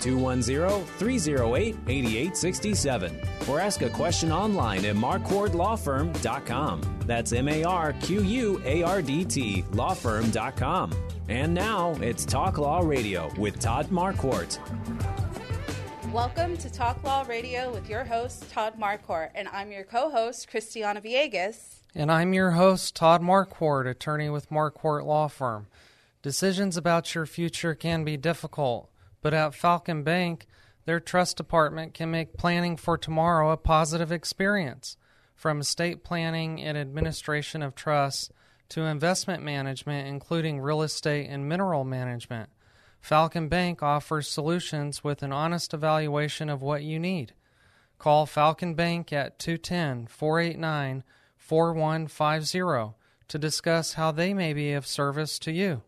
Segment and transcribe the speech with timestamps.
[0.00, 3.20] 210 308 8867.
[3.48, 6.80] Or ask a question online at marquardtlawfirm.com.
[7.06, 10.92] That's M A R Q U A R D T lawfirm.com.
[11.28, 14.58] And now it's Talk Law Radio with Todd Marquardt.
[16.12, 20.48] Welcome to Talk Law Radio with your host, Todd Marquardt, and I'm your co host,
[20.50, 21.76] Christiana Viegas.
[21.94, 25.68] And I'm your host, Todd Marquardt, attorney with Marquardt Law Firm.
[26.20, 28.89] Decisions about your future can be difficult,
[29.22, 30.46] but at Falcon Bank,
[30.84, 34.96] their trust department can make planning for tomorrow a positive experience.
[35.34, 38.30] From estate planning and administration of trusts
[38.70, 42.50] to investment management, including real estate and mineral management,
[43.00, 47.32] Falcon Bank offers solutions with an honest evaluation of what you need.
[47.98, 51.04] Call Falcon Bank at 210 489
[51.36, 52.96] 4150
[53.28, 55.82] to discuss how they may be of service to you.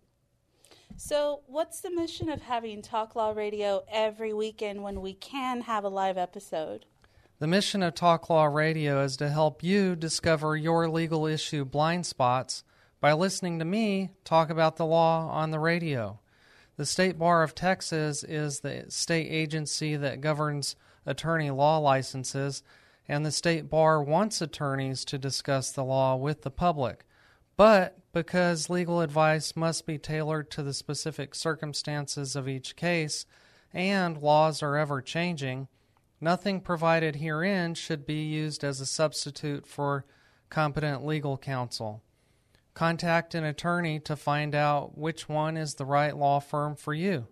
[0.96, 5.84] So, what's the mission of having Talk Law Radio every weekend when we can have
[5.84, 6.86] a live episode?
[7.38, 12.06] The mission of Talk Law Radio is to help you discover your legal issue blind
[12.06, 12.62] spots
[13.00, 16.20] by listening to me talk about the law on the radio.
[16.76, 22.62] The State Bar of Texas is the state agency that governs attorney law licenses,
[23.08, 27.04] and the State Bar wants attorneys to discuss the law with the public.
[27.56, 33.26] But because legal advice must be tailored to the specific circumstances of each case
[33.72, 35.68] and laws are ever changing,
[36.20, 40.04] nothing provided herein should be used as a substitute for
[40.50, 42.02] competent legal counsel.
[42.74, 47.26] Contact an attorney to find out which one is the right law firm for you.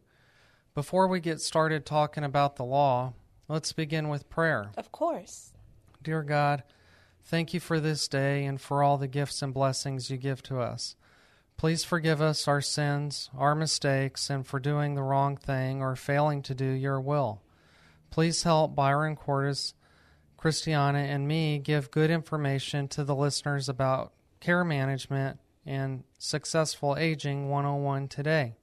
[0.75, 3.15] Before we get started talking about the law,
[3.49, 4.71] let's begin with prayer.
[4.77, 5.53] Of course.
[6.03, 6.63] Dear God,
[7.25, 10.61] thank you for this day and for all the gifts and blessings you give to
[10.61, 10.97] us.
[11.57, 16.41] Please forgive us our sins, our mistakes, and for doing the wrong thing or failing
[16.43, 17.43] to do your will.
[18.11, 19.75] Please help Byron Cordes,
[20.39, 27.51] Christiana, and me give good information to the listeners about care management and successful aging
[27.51, 28.55] 101 today.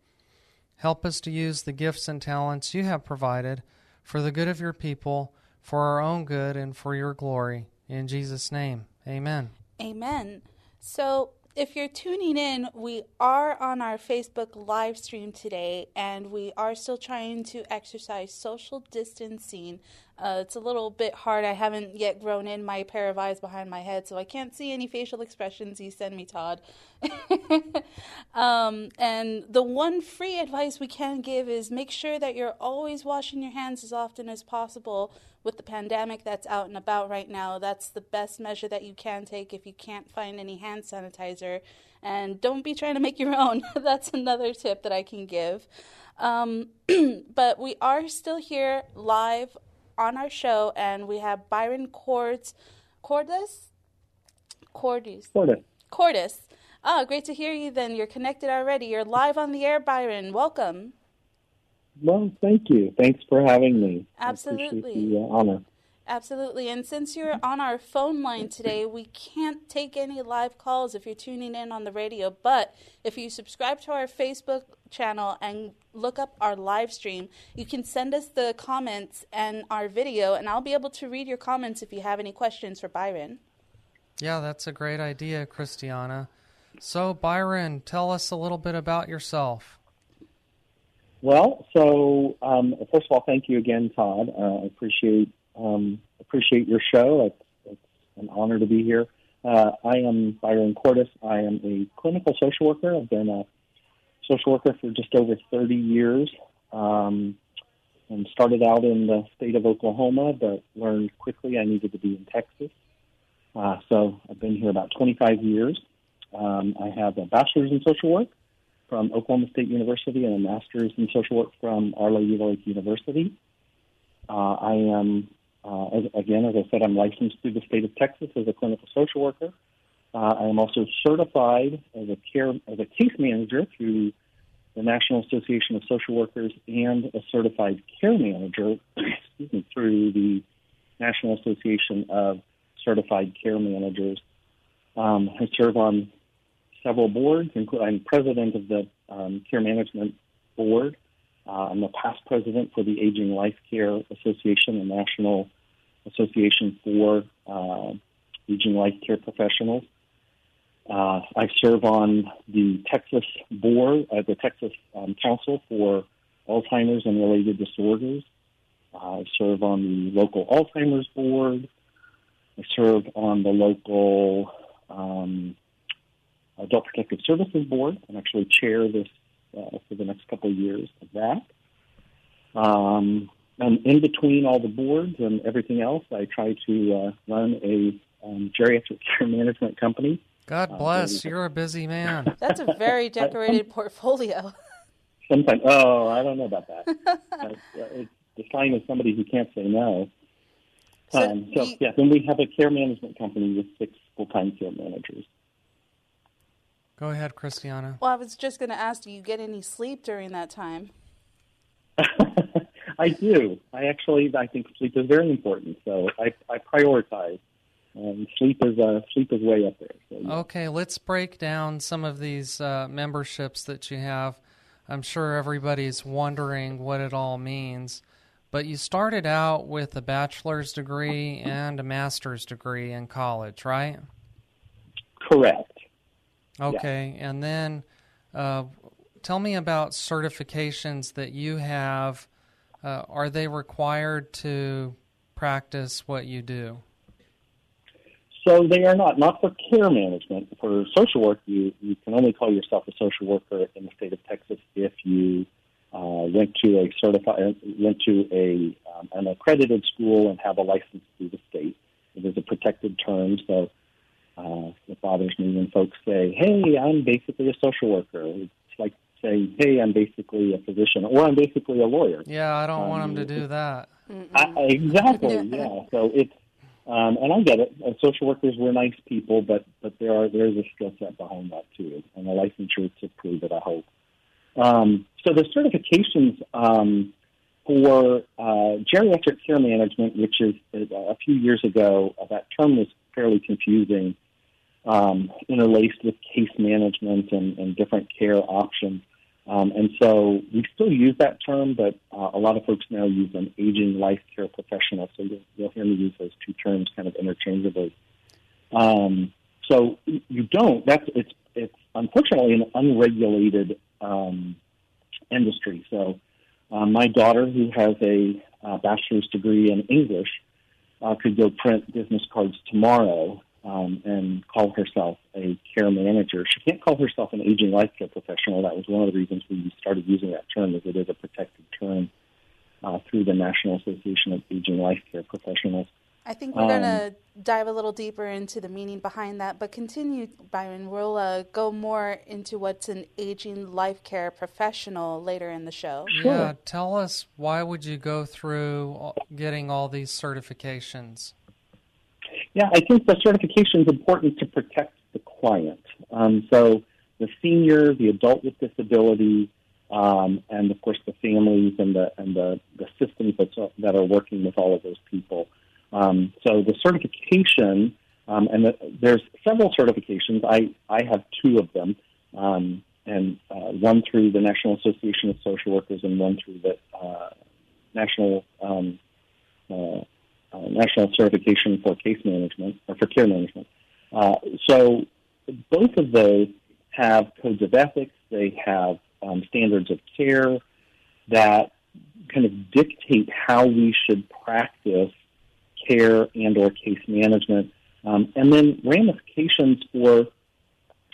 [0.77, 3.61] Help us to use the gifts and talents you have provided
[4.01, 7.67] for the good of your people, for our own good, and for your glory.
[7.89, 9.49] In Jesus' name, amen.
[9.81, 10.41] Amen.
[10.79, 16.51] So, if you're tuning in, we are on our Facebook live stream today, and we
[16.55, 19.79] are still trying to exercise social distancing.
[20.19, 21.45] Uh, it's a little bit hard.
[21.45, 24.53] I haven't yet grown in my pair of eyes behind my head, so I can't
[24.53, 26.61] see any facial expressions you send me, Todd.
[28.35, 33.03] um, and the one free advice we can give is make sure that you're always
[33.03, 35.11] washing your hands as often as possible
[35.47, 37.57] with the pandemic that's out and about right now.
[37.57, 41.61] That's the best measure that you can take if you can't find any hand sanitizer.
[42.03, 43.61] And don't be trying to make your own.
[43.75, 45.65] that's another tip that I can give.
[46.19, 46.67] Um,
[47.33, 49.55] but we are still here live
[49.97, 52.53] on our show, and we have Byron Cordes,
[53.01, 53.69] Cordes,
[54.73, 55.63] Cordes, Cordes.
[55.89, 56.41] Cordes.
[56.83, 57.71] Oh, great to hear you.
[57.71, 58.87] Then you're connected already.
[58.87, 60.33] You're live on the air, Byron.
[60.33, 60.91] Welcome.
[62.01, 62.93] Well, thank you.
[62.97, 64.05] Thanks for having me.
[64.19, 65.09] Absolutely.
[65.09, 65.61] the uh, honor.
[66.07, 66.69] Absolutely.
[66.69, 71.05] And since you're on our phone line today, we can't take any live calls if
[71.05, 72.35] you're tuning in on the radio.
[72.41, 77.65] But if you subscribe to our Facebook channel and look up our live stream, you
[77.65, 81.37] can send us the comments and our video, and I'll be able to read your
[81.37, 83.39] comments if you have any questions for Byron.
[84.21, 86.29] Yeah, that's a great idea, Christiana.
[86.79, 89.76] So, Byron, tell us a little bit about yourself.
[91.21, 94.29] Well, so um, first of all, thank you again, Todd.
[94.37, 97.25] Uh, I appreciate um, appreciate your show.
[97.25, 97.81] It's, it's,
[98.17, 99.05] an honor to be here.
[99.43, 101.07] Uh, I am Byron Cordes.
[101.23, 102.95] I am a clinical social worker.
[102.95, 103.43] I've been a
[104.29, 106.31] social worker for just over 30 years
[106.73, 107.37] um,
[108.09, 112.15] and started out in the state of Oklahoma, but learned quickly I needed to be
[112.15, 112.71] in Texas.
[113.55, 115.79] Uh, so I've been here about 25 years.
[116.33, 118.29] Um, I have a bachelor's in social work
[118.89, 123.33] from Oklahoma State University and a master's in social work from of Lake University.
[124.29, 125.29] Uh, I am,
[125.63, 128.53] uh, as, again, as I said, I'm licensed through the state of Texas as a
[128.53, 129.53] clinical social worker.
[130.13, 134.13] Uh, I am also certified as a care as a case manager through
[134.75, 140.43] the National Association of Social Workers and a certified care manager excuse me, through the
[140.99, 142.41] National Association of
[142.83, 144.21] Certified Care Managers.
[144.95, 146.11] Um, I serve on
[146.83, 147.51] several boards.
[147.55, 150.15] Including, I'm president of the um, Care Management
[150.55, 150.97] Board.
[151.47, 155.49] Uh, I'm the past president for the Aging Life Care Association, a national
[156.05, 157.93] association for uh,
[158.49, 159.83] aging life care professionals.
[160.89, 166.05] Uh, I serve on the Texas board, uh, the Texas um, Council for
[166.47, 168.23] Alzheimer's and related disorders.
[168.93, 171.67] I serve on the local Alzheimer's board.
[172.57, 174.51] I serve on the local
[174.89, 175.55] um,
[176.59, 177.97] Adult Protective Services board.
[178.09, 179.07] I'm actually chair this
[179.57, 181.41] uh, for the next couple of years of that.
[182.59, 187.59] Um, and in between all the boards and everything else, I try to uh, run
[187.63, 190.21] a um, geriatric care management company.
[190.45, 191.25] God Uh, bless.
[191.25, 192.35] You're a busy man.
[192.39, 194.53] That's a very decorated portfolio.
[195.31, 196.87] Sometimes, oh, I don't know about that.
[197.07, 200.09] uh, it's the sign of somebody who can't say no.
[201.11, 204.51] So Um, so, you- yeah, then we have a care management company with six full-time
[204.57, 205.25] care managers.
[206.99, 207.97] Go ahead, Christiana.
[208.01, 210.89] Well, I was just going to ask, do you get any sleep during that time?
[212.99, 213.59] I do.
[213.71, 215.77] I actually, I think sleep is very important.
[215.85, 217.39] So I, I prioritize.
[217.93, 219.89] And sleep is uh, sleep is way up there.
[220.09, 220.33] So, yeah.
[220.35, 224.39] Okay, let's break down some of these uh, memberships that you have.
[224.87, 228.03] I'm sure everybody's wondering what it all means.
[228.51, 233.97] But you started out with a bachelor's degree and a master's degree in college, right?
[235.19, 235.76] Correct.
[236.59, 237.83] Okay, and then
[238.33, 238.63] uh,
[239.21, 242.27] tell me about certifications that you have.
[242.83, 244.95] Uh, are they required to
[245.35, 246.79] practice what you do?
[248.47, 250.55] So they are not not for care management.
[250.59, 254.13] For social work, you you can only call yourself a social worker in the state
[254.13, 255.45] of Texas if you
[255.93, 260.61] uh, went to a certified went to a um, an accredited school and have a
[260.61, 261.75] license through the state.
[262.15, 263.69] It is a protected term, so
[264.37, 268.93] uh, it bothers me when folks say, "Hey, I'm basically a social worker." It's like
[269.21, 273.03] saying, "Hey, I'm basically a physician," or "I'm basically a lawyer." Yeah, I don't want
[273.03, 273.89] Um, them to do that.
[274.35, 275.35] I, exactly.
[275.35, 275.81] Yeah.
[275.91, 276.33] So it's
[276.85, 277.73] um, and I get it.
[277.85, 281.17] Uh, social workers were nice people, but but there are there is a skill set
[281.17, 283.51] behind that too, and the licensure to prove it.
[283.51, 283.85] I hope.
[284.55, 287.13] Um, so the certifications um,
[287.65, 292.77] for uh, geriatric care management, which is uh, a few years ago, uh, that term
[292.77, 294.15] was fairly confusing,
[294.87, 299.01] um, interlaced with case management and, and different care options.
[299.45, 303.05] Um, and so we still use that term, but uh, a lot of folks now
[303.05, 305.09] use an aging life care professional.
[305.15, 307.95] So you'll, you'll hear me use those two terms kind of interchangeably.
[308.73, 309.33] Um,
[309.69, 310.85] so you don't.
[310.85, 314.55] That's it's it's unfortunately an unregulated um,
[315.31, 315.85] industry.
[315.89, 316.19] So
[316.71, 320.29] uh, my daughter, who has a uh, bachelor's degree in English,
[321.01, 326.45] uh, could go print business cards tomorrow um, and call herself a care manager.
[326.47, 328.61] She can't call herself an aging life care professional.
[328.63, 331.13] That was one of the reasons we started using that term, is it is a
[331.13, 332.09] protected term
[332.83, 335.87] uh, through the National Association of Aging Life Care Professionals.
[336.25, 339.59] I think we're Um, going to dive a little deeper into the meaning behind that,
[339.59, 340.89] but continue, Byron.
[340.89, 346.05] We'll uh, go more into what's an aging life care professional later in the show.
[346.21, 351.31] Yeah, tell us why would you go through getting all these certifications?
[352.57, 355.85] Yeah, I think the certification is important to protect the client.
[356.11, 356.81] Um, so
[357.19, 359.51] the senior, the adult with disability,
[359.91, 364.03] um, and of course the families and the and the, the systems that that are
[364.03, 365.47] working with all of those people.
[365.93, 367.95] Um, so the certification,
[368.27, 370.41] um, and the, there's several certifications.
[370.43, 371.95] I I have two of them,
[372.35, 376.75] um, and uh, one through the National Association of Social Workers, and one through the
[376.99, 377.29] uh,
[377.93, 378.97] National um,
[380.53, 383.67] uh, national certification for case management or for care management.
[384.11, 384.35] Uh,
[384.69, 385.05] so
[385.69, 386.47] both of those
[386.91, 388.13] have codes of ethics.
[388.29, 390.59] They have um, standards of care
[391.29, 391.71] that
[392.33, 395.11] kind of dictate how we should practice
[395.87, 397.71] care and or case management,
[398.05, 400.27] um, and then ramifications for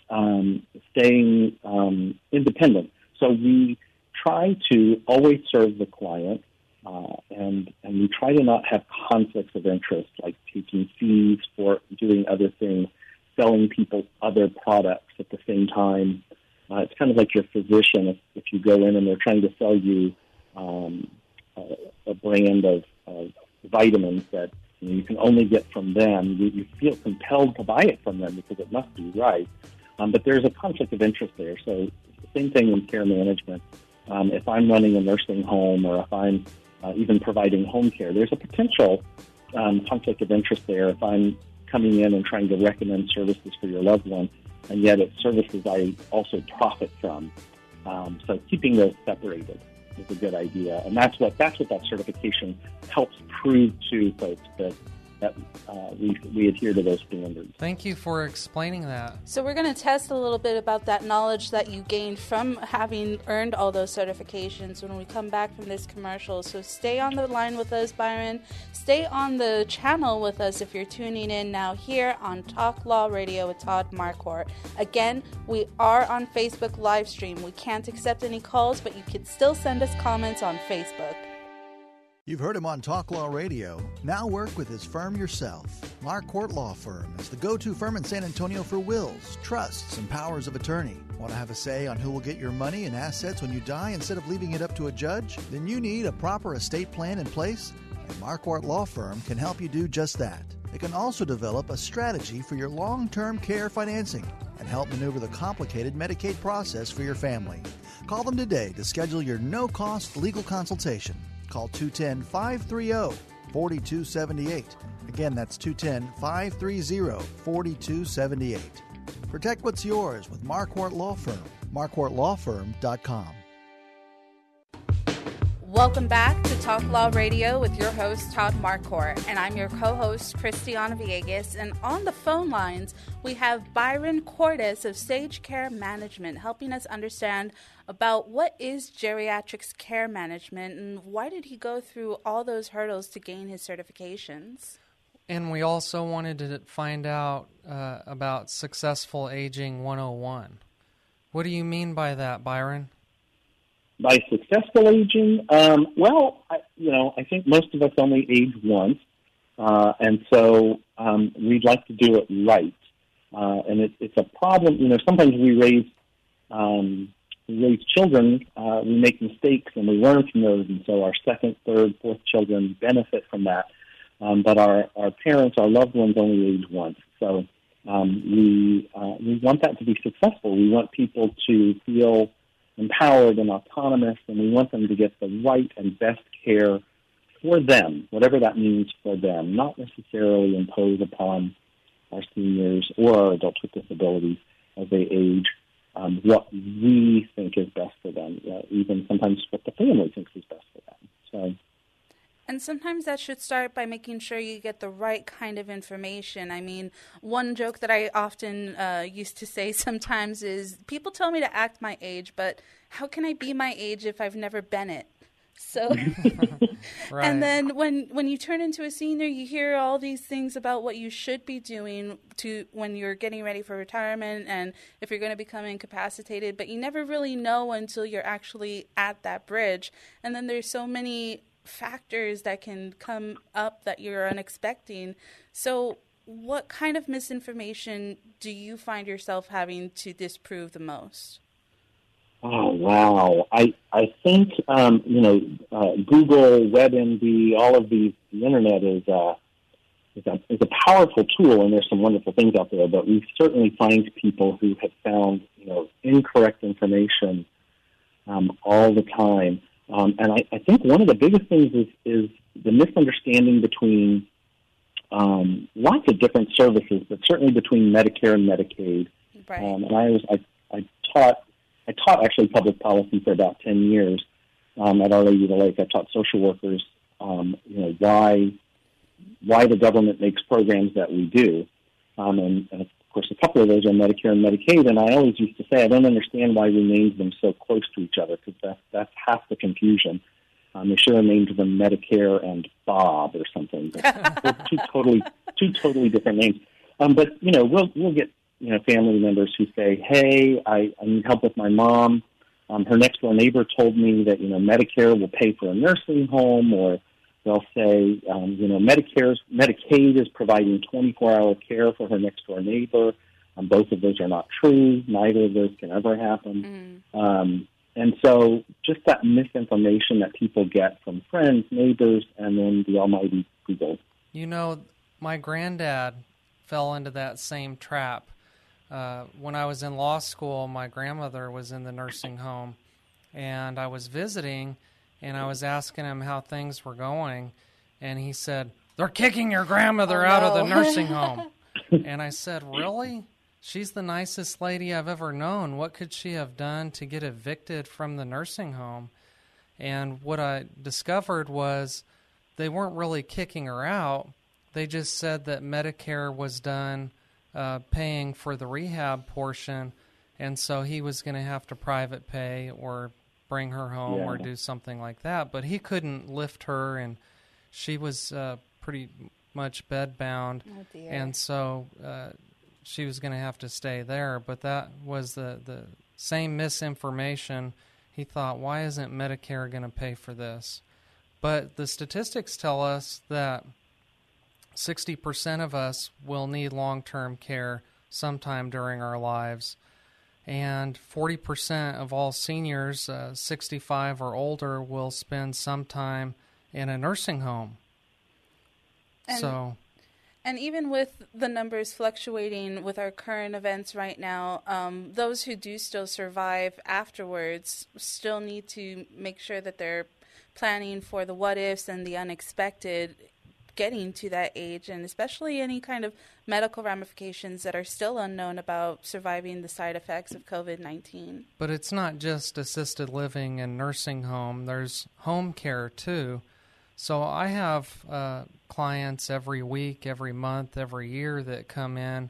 [0.09, 2.91] um, staying um, independent.
[3.19, 3.77] So we
[4.25, 6.43] try to always serve the client
[6.85, 11.79] uh, and and we try to not have conflicts of interest, like taking fees for
[11.97, 12.87] doing other things,
[13.39, 16.23] selling people other products at the same time.
[16.69, 18.07] Uh, it's kind of like your physician.
[18.07, 20.13] If, if you go in and they're trying to sell you
[20.55, 21.09] um,
[21.57, 21.75] a,
[22.07, 23.31] a brand of, of
[23.65, 27.63] vitamins that you, know, you can only get from them, you, you feel compelled to
[27.63, 29.47] buy it from them because it must be right.
[29.99, 31.57] Um, but there's a conflict of interest there.
[31.63, 31.89] So
[32.33, 33.61] same thing in care management.
[34.07, 36.45] Um, if I'm running a nursing home or if I'm
[36.83, 38.13] uh, even providing home care.
[38.13, 39.03] There's a potential
[39.55, 41.37] um, conflict of interest there if I'm
[41.67, 44.29] coming in and trying to recommend services for your loved one,
[44.69, 47.31] and yet it's services I also profit from.
[47.85, 49.59] Um, so keeping those separated
[49.97, 52.57] is a good idea, and that's what that's what that certification
[52.89, 54.73] helps prove to folks that
[55.23, 55.35] that
[55.69, 57.53] uh, we, we adhere to those standards.
[57.57, 59.17] Thank you for explaining that.
[59.23, 62.57] So, we're going to test a little bit about that knowledge that you gained from
[62.57, 66.43] having earned all those certifications when we come back from this commercial.
[66.43, 68.41] So, stay on the line with us, Byron.
[68.73, 73.07] Stay on the channel with us if you're tuning in now here on Talk Law
[73.07, 74.49] Radio with Todd Marquardt.
[74.77, 77.41] Again, we are on Facebook live stream.
[77.41, 81.15] We can't accept any calls, but you can still send us comments on Facebook.
[82.25, 83.83] You've heard him on Talk Law Radio.
[84.01, 85.65] Now work with his firm yourself.
[86.01, 90.09] Marquardt Law Firm is the go to firm in San Antonio for wills, trusts, and
[90.09, 90.95] powers of attorney.
[91.19, 93.59] Want to have a say on who will get your money and assets when you
[93.59, 95.35] die instead of leaving it up to a judge?
[95.51, 97.73] Then you need a proper estate plan in place,
[98.07, 100.45] and Marquardt Law Firm can help you do just that.
[100.73, 104.25] It can also develop a strategy for your long term care financing
[104.59, 107.61] and help maneuver the complicated Medicaid process for your family.
[108.07, 111.17] Call them today to schedule your no cost legal consultation.
[111.53, 113.15] Call 210 530
[113.51, 114.75] 4278.
[115.07, 118.59] Again, that's 210 530 4278.
[119.29, 121.43] Protect what's yours with Marquardt Law Firm.
[121.71, 123.42] MarquardtLawFirm.com.
[125.73, 129.95] Welcome back to Talk Law Radio with your host, Todd Marquardt, and I'm your co
[129.95, 131.55] host, Christiana Villegas.
[131.57, 136.85] And on the phone lines, we have Byron Cordes of Sage Care Management helping us
[136.85, 137.53] understand
[137.87, 143.07] about what is geriatrics care management and why did he go through all those hurdles
[143.07, 144.77] to gain his certifications.
[145.27, 150.59] And we also wanted to find out uh, about Successful Aging 101.
[151.31, 152.89] What do you mean by that, Byron?
[154.03, 158.53] By successful aging, um, well, I, you know, I think most of us only age
[158.61, 158.99] once,
[159.57, 162.75] uh, and so um, we'd like to do it right.
[163.33, 164.75] Uh, and it, it's a problem.
[164.75, 165.85] You know, sometimes we raise
[166.51, 167.13] um,
[167.47, 171.13] we raise children, uh, we make mistakes and we learn from those, and so our
[171.25, 173.65] second, third, fourth children benefit from that.
[174.19, 176.97] Um, but our, our parents, our loved ones, only age once.
[177.19, 177.45] So
[177.87, 180.55] um, we uh, we want that to be successful.
[180.55, 182.31] We want people to feel
[182.77, 186.79] empowered and autonomous, and we want them to get the right and best care
[187.41, 191.55] for them, whatever that means for them, not necessarily impose upon
[192.11, 194.37] our seniors or our adults with disabilities
[194.77, 195.47] as they age
[195.95, 200.31] um, what we think is best for them, uh, even sometimes what the family thinks
[200.35, 201.09] is best for them.
[201.31, 201.55] So.
[202.47, 206.51] And sometimes that should start by making sure you get the right kind of information.
[206.51, 211.31] I mean, one joke that I often uh, used to say sometimes is people tell
[211.31, 214.61] me to act my age, but how can I be my age if I've never
[214.61, 215.07] been it?
[215.55, 215.89] So,
[217.11, 217.25] right.
[217.25, 220.83] and then when when you turn into a senior, you hear all these things about
[220.83, 225.19] what you should be doing to when you're getting ready for retirement and if you're
[225.19, 229.91] going to become incapacitated, but you never really know until you're actually at that bridge.
[230.23, 235.15] And then there's so many factors that can come up that you're unexpecting.
[235.51, 241.39] So, what kind of misinformation do you find yourself having to disprove the most?
[242.41, 243.47] Oh wow!
[243.53, 245.41] I I think um, you know
[245.71, 248.13] uh, Google, WebMD, all of these.
[248.33, 249.35] The internet is uh,
[250.15, 252.87] is a, is a powerful tool, and there's some wonderful things out there.
[252.87, 257.45] But we certainly find people who have found you know incorrect information
[258.27, 259.61] um, all the time.
[259.91, 262.29] Um, and I, I think one of the biggest things is is
[262.63, 264.27] the misunderstanding between
[265.11, 269.07] um, lots of different services, but certainly between Medicare and Medicaid.
[269.47, 269.63] Right.
[269.63, 270.45] Um, and I was I,
[270.77, 271.43] I taught
[271.87, 274.23] I taught actually public policy for about 10 years
[274.77, 275.75] um, at Our Lady of the Lake.
[275.79, 276.83] I taught social workers,
[277.19, 278.53] um, you know, why
[279.45, 281.67] why the government makes programs that we do.
[282.17, 284.87] Um, and, and of course, a couple of those are Medicare and Medicaid.
[284.87, 287.83] And I always used to say, I don't understand why we named them so close
[287.95, 290.21] to each other because that's, that's half the confusion.
[290.75, 293.91] Um, they should have named them Medicare and Bob or something.
[293.91, 295.21] two totally
[295.57, 296.59] two totally different names.
[296.99, 300.93] Um, but you know, we'll we'll get you know, family members who say, "Hey, I,
[301.01, 302.23] I need help with my mom.
[302.69, 305.75] Um, her next door neighbor told me that you know Medicare will pay for a
[305.75, 306.99] nursing home," or
[307.43, 312.61] they'll say, um, "You know, Medicare's Medicaid is providing 24-hour care for her next door
[312.61, 313.13] neighbor."
[313.55, 315.03] Um, both of those are not true.
[315.07, 317.03] Neither of those can ever happen.
[317.13, 317.19] Mm.
[317.19, 322.97] Um, and so, just that misinformation that people get from friends, neighbors, and then the
[322.97, 323.99] almighty Google.
[324.31, 324.79] You know,
[325.19, 326.15] my granddad
[326.65, 328.27] fell into that same trap
[328.93, 332.75] uh, when I was in law school, my grandmother was in the nursing home,
[333.33, 334.77] and I was visiting,
[335.23, 337.53] and I was asking him how things were going,
[337.99, 340.49] and he said, "They're kicking your grandmother oh, out no.
[340.49, 341.49] of the nursing home."
[341.91, 343.23] and I said, Really?
[343.59, 345.77] She's the nicest lady I've ever known.
[345.77, 349.09] What could she have done to get evicted from the nursing home?
[349.79, 352.03] And what I discovered was
[352.57, 354.29] they weren't really kicking her out.
[354.73, 357.11] They just said that Medicare was done
[357.55, 359.93] uh, paying for the rehab portion,
[360.37, 363.11] and so he was going to have to private pay or
[363.53, 364.25] bring her home Yeah.
[364.25, 365.51] or do something like that.
[365.51, 367.17] But he couldn't lift her, and
[367.69, 369.09] she was uh, pretty
[369.53, 371.11] much bedbound, Oh, dear.
[371.11, 372.29] and so uh,
[372.81, 374.39] she was going to have to stay there.
[374.39, 375.83] But that was the the
[376.17, 377.73] same misinformation.
[378.11, 380.81] He thought, why isn't Medicare going to pay for this?
[381.41, 383.65] But the statistics tell us that
[384.75, 389.75] 60% of us will need long term care sometime during our lives.
[390.45, 396.35] And 40% of all seniors, uh, 65 or older, will spend some time
[396.73, 397.77] in a nursing home.
[399.27, 399.77] And- so,
[400.45, 405.55] And even with the numbers fluctuating with our current events right now, um, those who
[405.55, 410.07] do still survive afterwards still need to make sure that they're
[410.53, 413.15] planning for the what ifs and the unexpected
[413.75, 416.13] getting to that age, and especially any kind of
[416.45, 421.45] medical ramifications that are still unknown about surviving the side effects of COVID 19.
[421.57, 426.41] but it's not just assisted living and nursing home, there's home care too.
[426.95, 432.29] So I have uh, clients every week, every month, every year that come in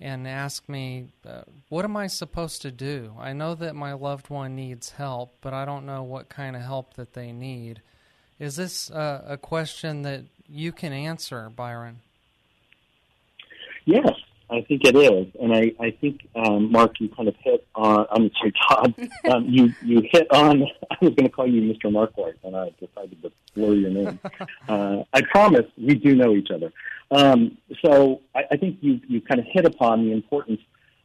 [0.00, 3.14] and ask me, uh, What am I supposed to do?
[3.18, 6.62] I know that my loved one needs help, but I don't know what kind of
[6.62, 7.82] help that they need.
[8.38, 12.00] Is this uh, a question that you can answer, Byron?
[13.84, 14.10] Yes,
[14.50, 18.06] I think it is, and I, I think um, Mark, you kind of hit on.
[18.10, 18.94] I'm sorry, Todd.
[19.30, 20.62] Um, you you hit on.
[20.90, 21.90] I was going to call you Mr.
[21.90, 24.18] Marquardt, and I decided to blur your name.
[24.68, 26.72] Uh, I promise we do know each other.
[27.12, 30.60] Um, so I, I think you you kind of hit upon the importance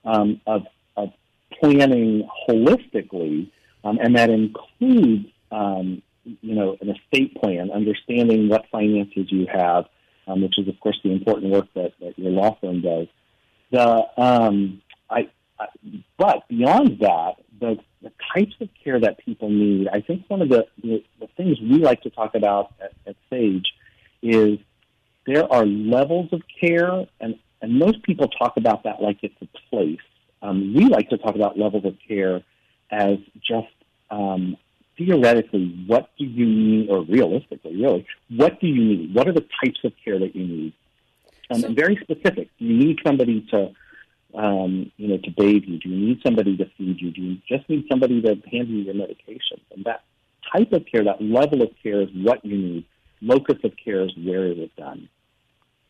[0.05, 0.65] um, of
[0.98, 1.12] of
[1.60, 3.51] planning holistically,
[3.83, 9.86] um, and that includes um, you know an estate plan, understanding what finances you have
[10.27, 13.07] um, which is, of course, the important work that, that your law firm does.
[13.72, 15.29] The um, I,
[15.60, 15.68] I,
[16.18, 19.88] but beyond that, the, the types of care that people need.
[19.88, 23.16] I think one of the, the, the things we like to talk about at, at
[23.29, 23.68] Sage
[24.22, 24.60] is
[25.25, 29.48] there are levels of care, and, and most people talk about that like it's a
[29.70, 30.00] place.
[30.42, 32.42] Um, we like to talk about levels of care
[32.90, 33.68] as just
[34.10, 34.57] um,
[35.05, 39.16] theoretically, what do you need, or realistically, really, what do you need?
[39.16, 40.74] What are the types of care that you need?
[41.50, 42.50] Um, and very specific.
[42.59, 43.72] Do you need somebody to,
[44.37, 45.79] um, you know, to bathe you?
[45.79, 47.11] Do you need somebody to feed you?
[47.11, 49.59] Do you just need somebody to hand you your medication?
[49.72, 50.03] And that
[50.55, 52.85] type of care, that level of care, is what you need.
[53.22, 55.09] Locus of care is where it is done.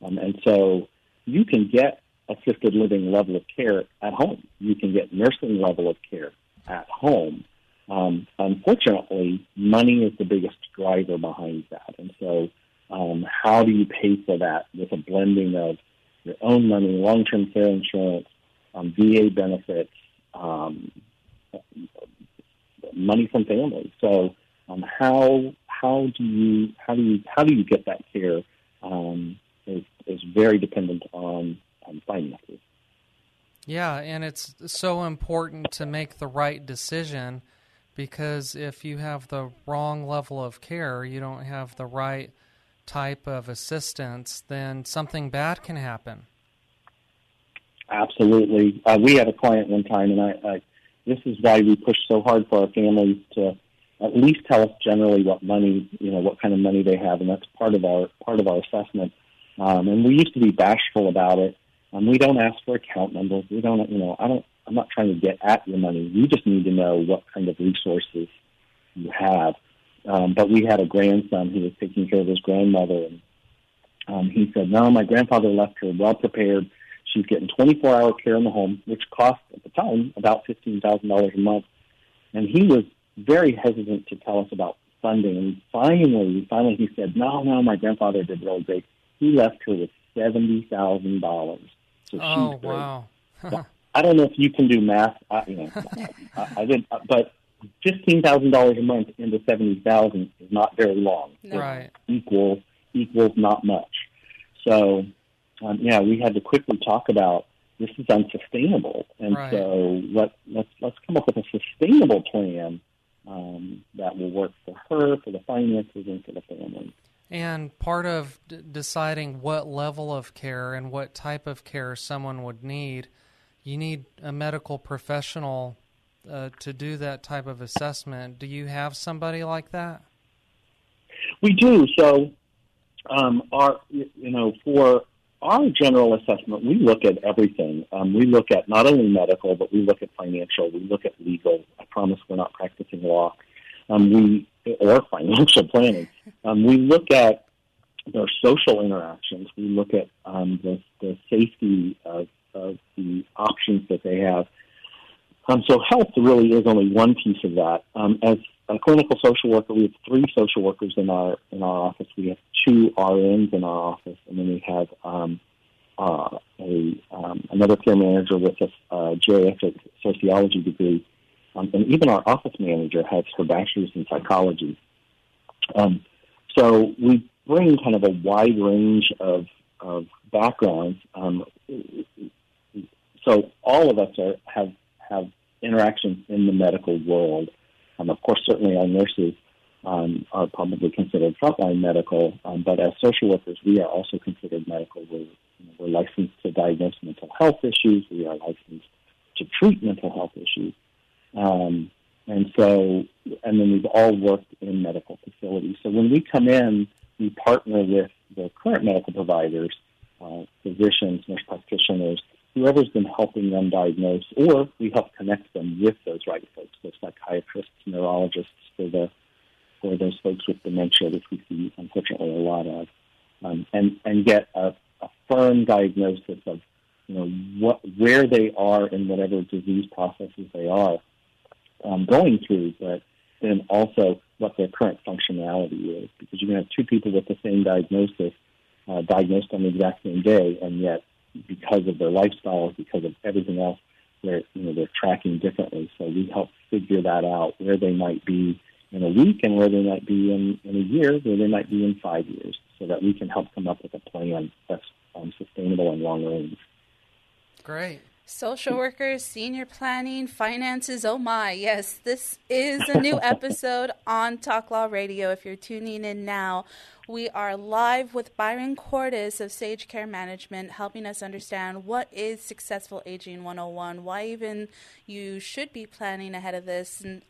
[0.04, 0.88] Um, and so
[1.26, 4.48] you can get assisted living level of care at home.
[4.60, 6.32] You can get nursing level of care
[6.68, 7.46] at home.
[7.92, 11.94] Um, unfortunately, money is the biggest driver behind that.
[11.98, 12.48] And so,
[12.90, 15.76] um, how do you pay for that with a blending of
[16.24, 18.28] your own money, long term care insurance,
[18.74, 19.92] um, VA benefits,
[20.34, 20.92] um,
[22.94, 23.94] money from family?
[24.00, 24.36] So,
[24.70, 28.42] um, how how do you how do you how do you get that care
[28.84, 32.60] um, is is very dependent on on finances.
[33.66, 37.42] Yeah, and it's so important to make the right decision
[37.96, 42.32] because if you have the wrong level of care, you don't have the right
[42.86, 46.24] type of assistance, then something bad can happen.
[47.90, 48.82] Absolutely.
[48.86, 50.62] Uh, we had a client one time, and I, I
[51.06, 53.58] this is why we push so hard for our families to
[54.00, 57.22] at least tell us generally what money, you know, what kind of money they have,
[57.22, 59.12] and that's part of our part of our assessment.
[59.60, 61.58] Um, and we used to be bashful about it.
[61.94, 63.44] Um, we don't ask for account numbers.
[63.52, 64.46] We don't, you know, I don't.
[64.72, 66.00] I'm not trying to get at your money.
[66.00, 68.30] You just need to know what kind of resources
[68.96, 69.56] you have.
[70.08, 73.22] Um, but we had a grandson who was taking care of his grandmother, and
[74.08, 76.72] um, he said, "No, my grandfather left her well prepared.
[77.04, 81.10] She's getting 24-hour care in the home, which cost at the time about fifteen thousand
[81.10, 81.66] dollars a month."
[82.34, 82.86] And he was
[83.18, 85.36] very hesitant to tell us about funding.
[85.36, 88.86] And finally, finally, he said, "No, no, my grandfather did really great.
[89.20, 91.68] He left her with seventy thousand dollars."
[92.10, 92.78] So Oh, she's great.
[92.80, 93.08] wow.
[93.94, 95.18] I don't know if you can do math.
[95.30, 95.72] I, you know,
[96.36, 97.34] I, I did, but
[97.84, 101.34] fifteen thousand dollars a month into seventy thousand is not very long.
[101.44, 101.60] No.
[101.60, 101.90] Right.
[102.08, 102.60] Equals
[102.94, 103.90] equals not much.
[104.68, 105.04] So,
[105.64, 107.46] um, yeah, we had to quickly talk about
[107.80, 109.52] this is unsustainable, and Right.
[109.52, 112.80] so let let's let's come up with a sustainable plan
[113.28, 116.94] um, that will work for her, for the finances, and for the family.
[117.30, 122.44] And part of d- deciding what level of care and what type of care someone
[122.44, 123.08] would need,
[123.64, 125.78] you need a medical professional
[126.30, 128.40] uh, to do that type of assessment.
[128.40, 130.04] Do you have somebody like that?
[131.42, 131.88] We do.
[131.98, 132.32] So,
[133.10, 135.04] um, our you know for
[135.42, 137.86] our general assessment, we look at everything.
[137.92, 140.70] Um, we look at not only medical, but we look at financial.
[140.72, 141.64] We look at legal.
[141.80, 143.36] I promise we're not practicing law.
[143.90, 144.48] Um, we
[144.80, 146.08] or financial planning.
[146.46, 147.46] Um, we look at
[148.12, 149.48] their social interactions.
[149.58, 154.48] We look at um, the, the safety of, of the options that they have.
[155.48, 157.84] Um, so health really is only one piece of that.
[157.96, 158.38] Um, as
[158.70, 162.08] a clinical social worker, we have three social workers in our in our office.
[162.18, 162.38] We have
[162.68, 165.40] two RNs in our office, and then we have um,
[165.98, 171.06] uh, a um, another care manager with a uh, geriatric sociology degree,
[171.56, 174.80] um, and even our office manager has her bachelor's in psychology.
[175.76, 176.06] Um,
[176.58, 179.46] so we bring kind of a wide range of
[179.80, 181.00] of backgrounds.
[181.16, 181.46] Um,
[183.24, 184.72] so all of us are, have
[185.10, 185.26] have
[185.62, 187.50] interactions in the medical world.
[188.00, 189.34] Um, of course, certainly our nurses
[189.84, 194.68] um, are probably considered frontline medical, um, but as social workers, we are also considered
[194.68, 195.06] medical.
[195.12, 198.06] We're, you know, we're licensed to diagnose mental health issues.
[198.10, 198.88] We are licensed
[199.38, 200.74] to treat mental health issues.
[201.36, 201.92] Um,
[202.28, 203.04] and so,
[203.44, 205.76] and then we've all worked in medical facilities.
[205.84, 206.88] So when we come in,
[207.20, 209.76] we partner with the current medical providers,
[210.22, 212.22] uh, physicians, nurse practitioners,
[212.54, 216.94] whoever's been helping them diagnose, or we help connect them with those right folks, those
[217.02, 219.10] psychiatrists, neurologists for the
[219.82, 222.88] for those folks with dementia, which we see unfortunately a lot of,
[223.44, 226.60] um, and and get a, a firm diagnosis of
[227.08, 227.28] you know
[227.60, 230.98] what where they are in whatever disease processes they are
[231.84, 233.02] um, going through, but
[233.42, 237.38] then also what their current functionality is, because you can have two people with the
[237.44, 238.34] same diagnosis
[238.88, 241.04] uh, diagnosed on the exact same day, and yet
[241.48, 243.80] because of their lifestyles, because of everything else,
[244.24, 245.90] they're you know they're tracking differently.
[245.98, 249.70] So we help figure that out where they might be in a week and where
[249.70, 252.88] they might be in, in a year, where they might be in five years, so
[252.88, 254.84] that we can help come up with a plan that's
[255.16, 256.58] um, sustainable and long range.
[257.64, 258.02] Great.
[258.34, 261.04] Social workers, senior planning, finances.
[261.04, 265.32] Oh my, yes, this is a new episode on Talk Law Radio.
[265.32, 266.64] If you're tuning in now,
[267.10, 272.42] we are live with Byron Cordes of Sage Care Management, helping us understand what is
[272.42, 274.70] successful aging 101, why even
[275.06, 277.24] you should be planning ahead of this, and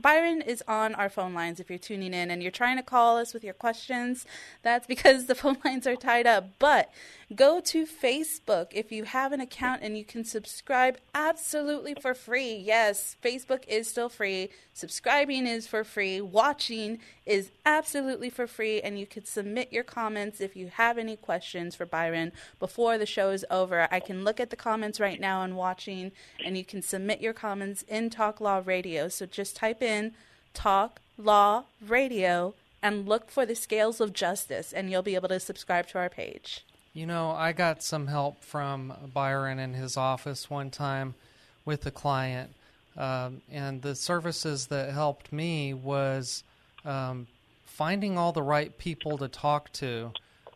[0.00, 3.16] Byron is on our phone lines if you're tuning in and you're trying to call
[3.16, 4.26] us with your questions.
[4.62, 6.50] That's because the phone lines are tied up.
[6.58, 6.90] But
[7.34, 12.54] go to Facebook if you have an account and you can subscribe absolutely for free.
[12.56, 14.50] Yes, Facebook is still free.
[14.72, 16.20] Subscribing is for free.
[16.20, 18.80] Watching is absolutely for free.
[18.80, 23.06] And you can submit your comments if you have any questions for Byron before the
[23.06, 23.88] show is over.
[23.90, 26.12] I can look at the comments right now and watching,
[26.44, 29.08] and you can submit your comments in Talk Law Radio.
[29.08, 30.12] So just type in
[30.52, 35.40] Talk Law Radio and look for the scales of justice, and you'll be able to
[35.40, 36.64] subscribe to our page.
[36.94, 41.16] You know, I got some help from Byron in his office one time
[41.64, 42.52] with a client,
[42.96, 46.44] um, and the services that helped me was
[46.84, 47.26] um,
[47.64, 50.12] finding all the right people to talk to.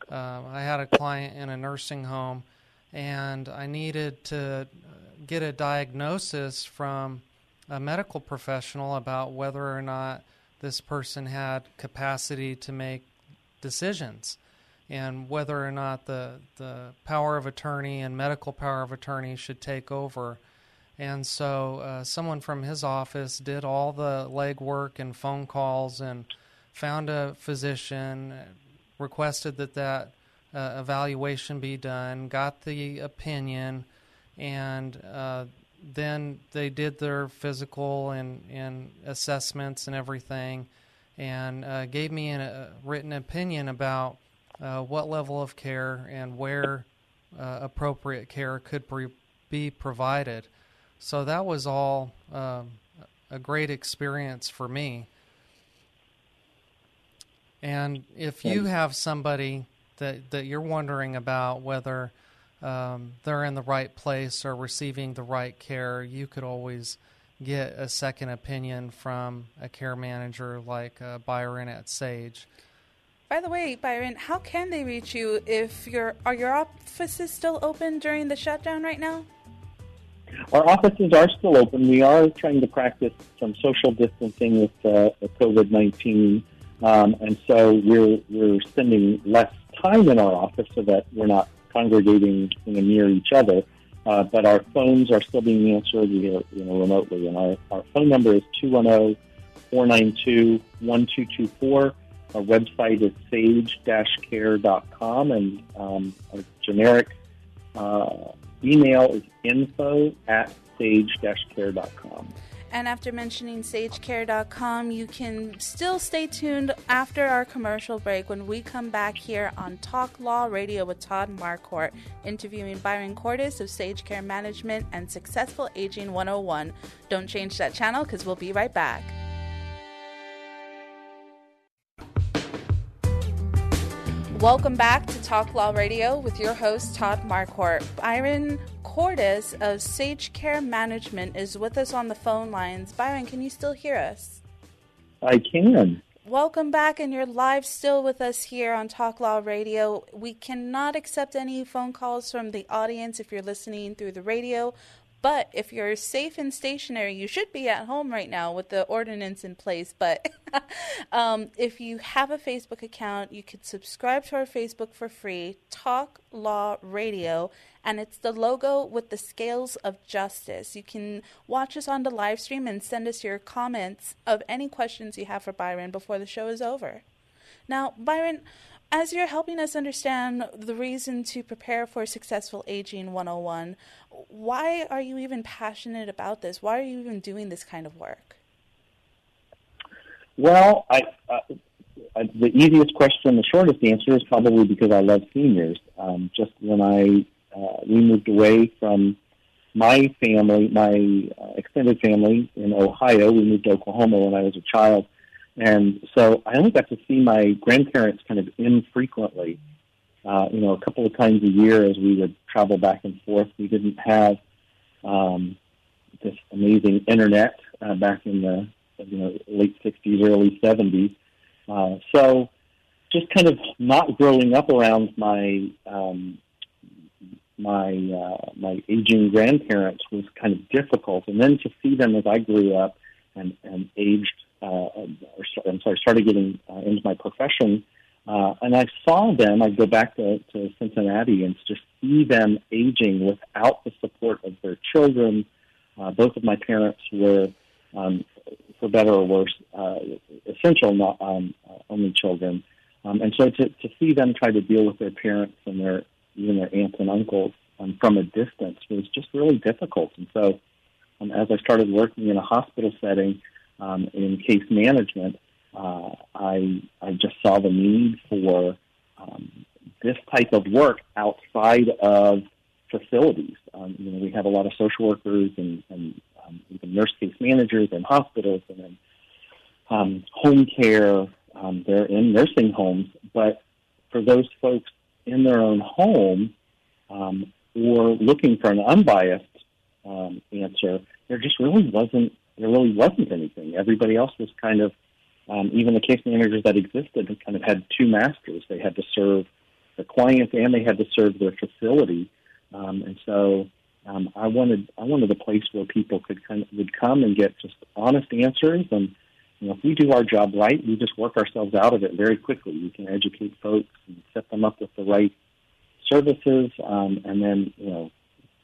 [0.09, 2.44] Uh, I had a client in a nursing home,
[2.92, 4.68] and I needed to
[5.27, 7.20] get a diagnosis from
[7.68, 10.22] a medical professional about whether or not
[10.61, 13.05] this person had capacity to make
[13.61, 14.38] decisions
[14.90, 19.61] and whether or not the, the power of attorney and medical power of attorney should
[19.61, 20.38] take over.
[20.98, 26.24] And so, uh, someone from his office did all the legwork and phone calls and
[26.72, 28.35] found a physician,
[28.98, 30.12] requested that that
[30.55, 33.85] uh, evaluation be done, got the opinion,
[34.37, 35.44] and uh,
[35.94, 40.66] then they did their physical and, and assessments and everything,
[41.16, 44.16] and uh, gave me a written opinion about
[44.61, 46.85] uh, what level of care and where
[47.38, 49.09] uh, appropriate care could pre-
[49.51, 50.47] be provided.
[50.99, 52.73] So that was all um,
[53.31, 55.09] a great experience for me.
[57.62, 59.66] And if you have somebody
[59.99, 62.12] that, that you're wondering about whether
[62.62, 66.99] um, they're in the right place or receiving the right care, you could always
[67.42, 72.47] get a second opinion from a care manager like uh, Byron at Sage.
[73.29, 77.59] By the way, Byron, how can they reach you if your are your offices still
[77.62, 79.27] open during the shutdown right now?
[80.51, 81.88] Our offices are still open.
[81.88, 85.11] We are trying to practice some social distancing with uh,
[85.41, 86.43] COVID nineteen
[86.83, 91.49] Um, and so we're, we're spending less time in our office so that we're not
[91.73, 93.62] congregating you know, near each other.
[94.07, 97.27] Uh, but our phones are still being answered you know, remotely.
[97.27, 99.17] And our, our phone number is 210
[99.71, 101.93] 492 1224.
[102.35, 107.09] Our website is sage-care.com, and um, our generic
[107.75, 112.29] uh, email is info at sage-care.com.
[112.71, 118.61] And after mentioning sagecare.com, you can still stay tuned after our commercial break when we
[118.61, 121.93] come back here on Talk Law Radio with Todd Marquardt,
[122.25, 126.75] interviewing Byron Cordes of Sage Care Management and Successful Aging 101.
[127.09, 129.03] Don't change that channel because we'll be right back.
[134.40, 137.85] Welcome back to Talk Law Radio with your host, Todd Marquardt.
[137.96, 142.92] Byron Cordes of Sage Care Management is with us on the phone lines.
[142.92, 144.42] Byron, can you still hear us?
[145.20, 146.01] I can.
[146.24, 150.05] Welcome back, and you're live still with us here on Talk Law Radio.
[150.12, 154.72] We cannot accept any phone calls from the audience if you're listening through the radio.
[155.20, 158.83] But if you're safe and stationary, you should be at home right now with the
[158.83, 159.92] ordinance in place.
[159.98, 160.31] But
[161.12, 165.59] um, if you have a Facebook account, you could subscribe to our Facebook for free,
[165.70, 167.50] Talk Law Radio,
[167.85, 170.76] and it's the logo with the scales of justice.
[170.76, 174.68] You can watch us on the live stream and send us your comments of any
[174.68, 177.02] questions you have for Byron before the show is over.
[177.66, 178.42] Now, Byron,
[178.90, 183.77] as you're helping us understand the reason to prepare for successful aging 101,
[184.29, 186.62] why are you even passionate about this?
[186.62, 188.37] Why are you even doing this kind of work?
[190.37, 191.40] Well, I, uh,
[192.14, 195.79] the easiest question, the shortest answer is probably because I love seniors.
[195.98, 199.16] Um, just when I uh, we moved away from
[199.74, 204.57] my family, my uh, extended family in Ohio, we moved to Oklahoma when I was
[204.57, 205.07] a child
[205.59, 209.59] and so I only got to see my grandparents kind of infrequently,
[210.25, 213.21] uh, you know, a couple of times a year as we would travel back and
[213.23, 213.49] forth.
[213.59, 214.37] We didn't have
[215.05, 215.57] um,
[216.23, 218.68] this amazing internet uh, back in the
[218.99, 221.14] you know late 60s, early 70s.
[221.68, 222.49] Uh, so
[223.12, 226.38] just kind of not growing up around my um,
[227.59, 232.27] my uh, my aging grandparents was kind of difficult, and then to see them as
[232.27, 232.97] I grew up
[233.35, 235.09] and, and aged or,
[235.66, 237.85] I'm sorry, started getting uh, into my profession,
[238.27, 239.62] uh, and I saw them.
[239.62, 244.55] I'd go back to, to Cincinnati and just see them aging without the support of
[244.62, 245.47] their children.
[245.99, 247.49] Uh, both of my parents were,
[247.97, 248.25] um,
[248.79, 249.97] for better or worse, uh,
[250.47, 252.62] essential not um, uh, only children,
[253.05, 256.03] um, and so to, to see them try to deal with their parents and their
[256.37, 260.12] even their aunts and uncles um, from a distance was just really difficult.
[260.16, 260.61] And so,
[261.21, 263.42] um, as I started working in a hospital setting
[263.81, 265.38] um, in case management,
[265.75, 268.77] uh, I I just saw the need for
[269.19, 269.64] um,
[270.03, 272.43] this type of work outside of
[272.91, 273.57] facilities.
[273.75, 277.12] Um, you know, we have a lot of social workers and, and um, even nurse
[277.21, 278.99] case managers in hospitals and in
[279.91, 281.27] um, home care.
[281.55, 283.62] Um, they're in nursing homes, but
[284.11, 284.91] for those folks
[285.27, 286.55] in their own home
[287.11, 289.45] um, or looking for an unbiased
[290.05, 293.77] um, answer, there just really wasn't there really wasn't anything.
[293.77, 294.92] Everybody else was kind of,
[295.49, 298.64] um, even the case managers that existed, kind of had two masters.
[298.68, 299.47] They had to serve
[299.97, 302.31] the client and they had to serve their facility.
[302.73, 303.66] Um, and so
[304.07, 307.37] um, I wanted I wanted a place where people could kind of, would come and
[307.37, 308.87] get just honest answers.
[308.90, 309.14] And
[309.61, 312.12] you know, if we do our job right, we just work ourselves out of it
[312.14, 312.73] very quickly.
[312.73, 315.33] We can educate folks and set them up with the right
[316.11, 318.11] services, um, and then you know,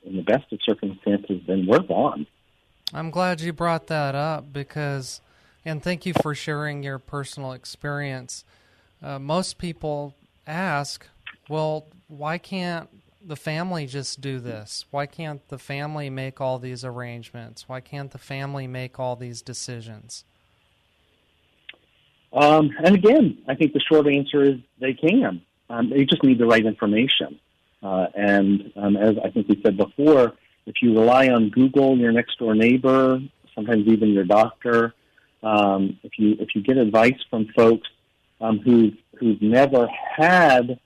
[0.04, 2.26] in the best of circumstances, then work on.
[2.94, 5.20] I'm glad you brought that up because,
[5.64, 8.44] and thank you for sharing your personal experience.
[9.02, 10.14] Uh, most people
[10.46, 11.04] ask,
[11.48, 12.88] well, why can't
[13.20, 14.84] the family just do this?
[14.92, 17.68] Why can't the family make all these arrangements?
[17.68, 20.24] Why can't the family make all these decisions?
[22.32, 25.42] Um, and again, I think the short answer is they can.
[25.68, 27.40] Um, they just need the right information.
[27.82, 30.34] Uh, and um, as I think we said before,
[30.66, 33.20] if you rely on Google, your next door neighbor,
[33.54, 34.94] sometimes even your doctor,
[35.42, 37.88] um, if you if you get advice from folks
[38.40, 40.78] um, who who've never had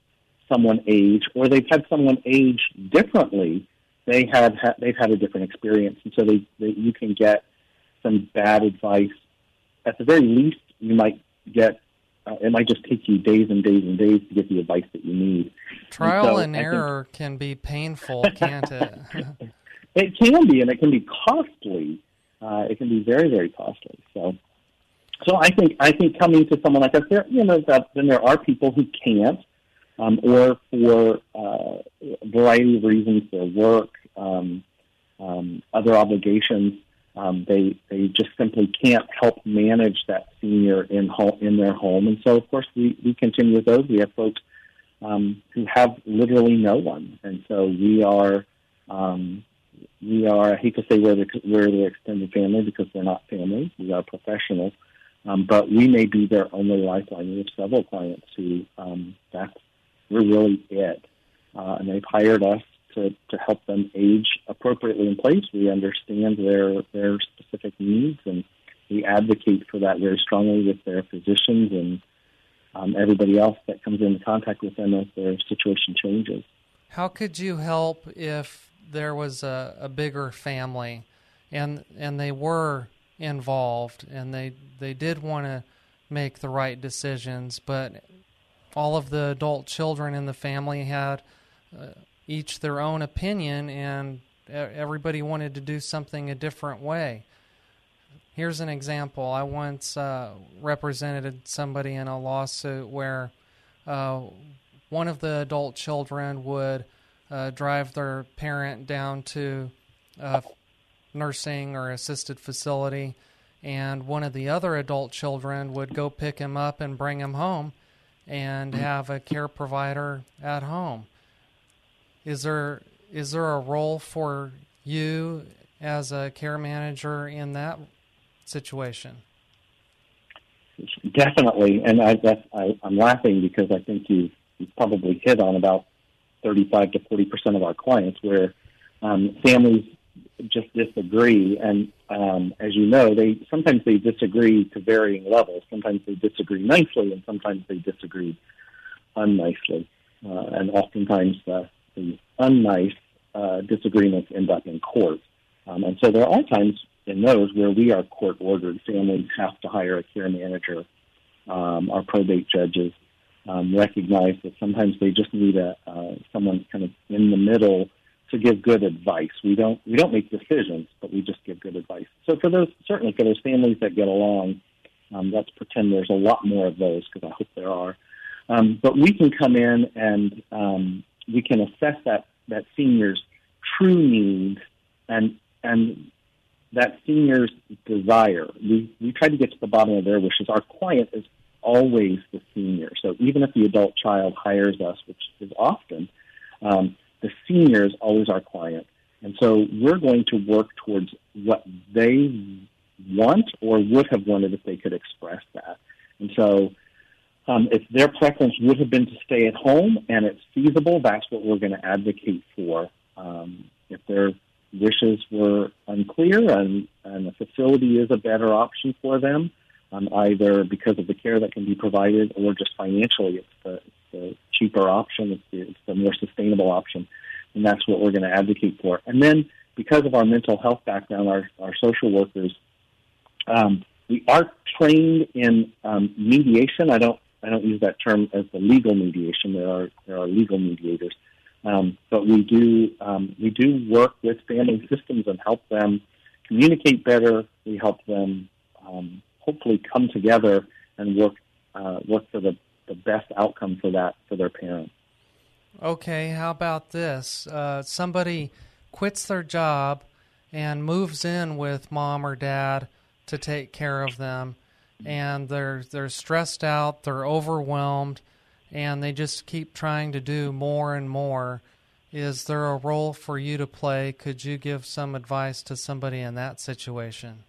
[0.49, 2.61] someone age or they've had someone age
[2.91, 3.69] differently,
[4.07, 7.45] they have ha- they've had a different experience, and so they, they you can get
[8.03, 9.11] some bad advice.
[9.87, 11.81] At the very least, you might get
[12.27, 14.85] uh, it might just take you days and days and days to get the advice
[14.93, 15.53] that you need.
[15.91, 18.99] Trial and, so and error think, can be painful, can't it?
[19.99, 22.01] It can be, and it can be costly.
[22.41, 23.99] Uh, it can be very, very costly.
[24.15, 24.33] So,
[25.27, 28.07] so I think I think coming to someone like us, there you know that then
[28.07, 29.41] there are people who can't,
[29.99, 34.63] um, or for uh, a variety of reasons, their work, um,
[35.19, 36.75] um, other obligations,
[37.17, 42.07] um, they they just simply can't help manage that senior in home, in their home,
[42.07, 43.85] and so of course we we continue with those.
[43.89, 44.41] We have folks
[45.03, 48.47] um, who have literally no one, and so we are.
[48.89, 49.45] Um,
[50.01, 53.73] we are, I hate to say we're the, we're extended family because we're not family.
[53.79, 54.73] We are professionals.
[55.27, 57.31] Um, but we may be their only lifeline.
[57.31, 59.53] We have several clients who um, that's
[60.11, 61.05] we're really it,
[61.55, 62.63] uh, and they've hired us
[62.95, 65.45] to, to help them age appropriately in place.
[65.53, 68.45] We understand their their specific needs, and
[68.89, 72.03] we advocate for that very strongly with their physicians and
[72.75, 76.45] um, everybody else that comes into contact with them as their situation changes.
[76.91, 81.05] How could you help if there was a, a bigger family,
[81.51, 85.65] and and they were involved and they they did want to
[86.11, 88.05] make the right decisions, but
[88.75, 91.23] all of the adult children in the family had
[91.79, 91.89] uh,
[92.27, 97.25] each their own opinion, and everybody wanted to do something a different way.
[98.35, 99.27] Here's an example.
[99.27, 100.31] I once uh,
[100.63, 103.33] represented somebody in a lawsuit where
[103.87, 104.21] uh,
[104.91, 106.85] one of the adult children would
[107.31, 109.71] uh, drive their parent down to
[110.21, 110.43] a
[111.15, 113.15] nursing or assisted facility,
[113.63, 117.35] and one of the other adult children would go pick him up and bring him
[117.35, 117.73] home
[118.27, 118.83] and mm-hmm.
[118.83, 121.07] have a care provider at home.
[122.25, 124.53] Is there is there a role for
[124.85, 125.47] you
[125.81, 127.79] as a care manager in that
[128.45, 129.17] situation?
[131.13, 135.57] Definitely, and I, that's, I, I'm laughing because I think you you probably hit on
[135.57, 135.87] about
[136.43, 138.55] 35 to 40 percent of our clients where
[139.03, 139.85] um, families
[140.47, 141.59] just disagree.
[141.59, 145.63] And um, as you know, they sometimes they disagree to varying levels.
[145.71, 148.39] Sometimes they disagree nicely, and sometimes they disagree
[149.17, 149.89] unnicely.
[150.25, 152.97] Uh, and oftentimes uh, the unnice
[153.35, 155.21] uh, disagreements end up in court.
[155.67, 158.81] Um, and so there are times in those where we are court ordered.
[158.87, 160.85] Families have to hire a care manager.
[161.47, 162.93] Um, our probate judges
[163.47, 167.89] um, recognize that sometimes they just need a uh, someone kind of in the middle
[168.31, 169.31] to give good advice.
[169.43, 172.07] We don't we don't make decisions, but we just give good advice.
[172.29, 174.61] So for those certainly for those families that get along,
[175.15, 177.97] um, let's pretend there's a lot more of those because I hope there are.
[178.49, 183.23] Um, but we can come in and um, we can assess that that senior's
[183.77, 184.61] true needs
[185.09, 186.11] and and
[186.73, 187.53] that senior's
[187.87, 188.47] desire.
[188.61, 190.49] We we try to get to the bottom of their wishes.
[190.49, 191.25] Our client is
[191.63, 192.91] always the senior.
[193.03, 196.09] So even if the adult child hires us, which is often,
[196.63, 198.87] um, the senior is always our client.
[199.23, 202.61] And so we're going to work towards what they
[203.11, 205.79] want or would have wanted if they could express that.
[206.21, 206.71] And so
[207.49, 211.27] um, if their preference would have been to stay at home and it's feasible, that's
[211.31, 212.91] what we're going to advocate for.
[213.17, 214.33] Um, if their
[214.73, 219.51] wishes were unclear and, and a facility is a better option for them,
[219.93, 223.81] um, either because of the care that can be provided or just financially, it's the,
[224.13, 227.09] the cheaper option, it's the, it's the more sustainable option,
[227.55, 229.01] and that's what we're going to advocate for.
[229.07, 232.55] And then, because of our mental health background, our, our social workers,
[233.47, 236.91] um, we are trained in um, mediation.
[236.91, 239.53] I don't I don't use that term as the legal mediation.
[239.53, 241.15] There are there are legal mediators,
[241.65, 246.01] um, but we do um, we do work with family systems and help them
[246.47, 247.45] communicate better.
[247.65, 248.49] We help them
[248.87, 250.67] um, hopefully come together
[250.99, 251.33] and work
[251.75, 252.55] uh, work for the
[252.87, 254.91] the best outcome for that for their parent.
[255.83, 257.47] Okay, how about this?
[257.47, 258.51] Uh, somebody
[258.93, 260.03] quits their job
[260.53, 262.89] and moves in with mom or dad
[263.27, 264.57] to take care of them,
[265.07, 268.21] and they're they're stressed out, they're overwhelmed,
[268.71, 271.63] and they just keep trying to do more and more.
[272.13, 274.13] Is there a role for you to play?
[274.13, 277.45] Could you give some advice to somebody in that situation?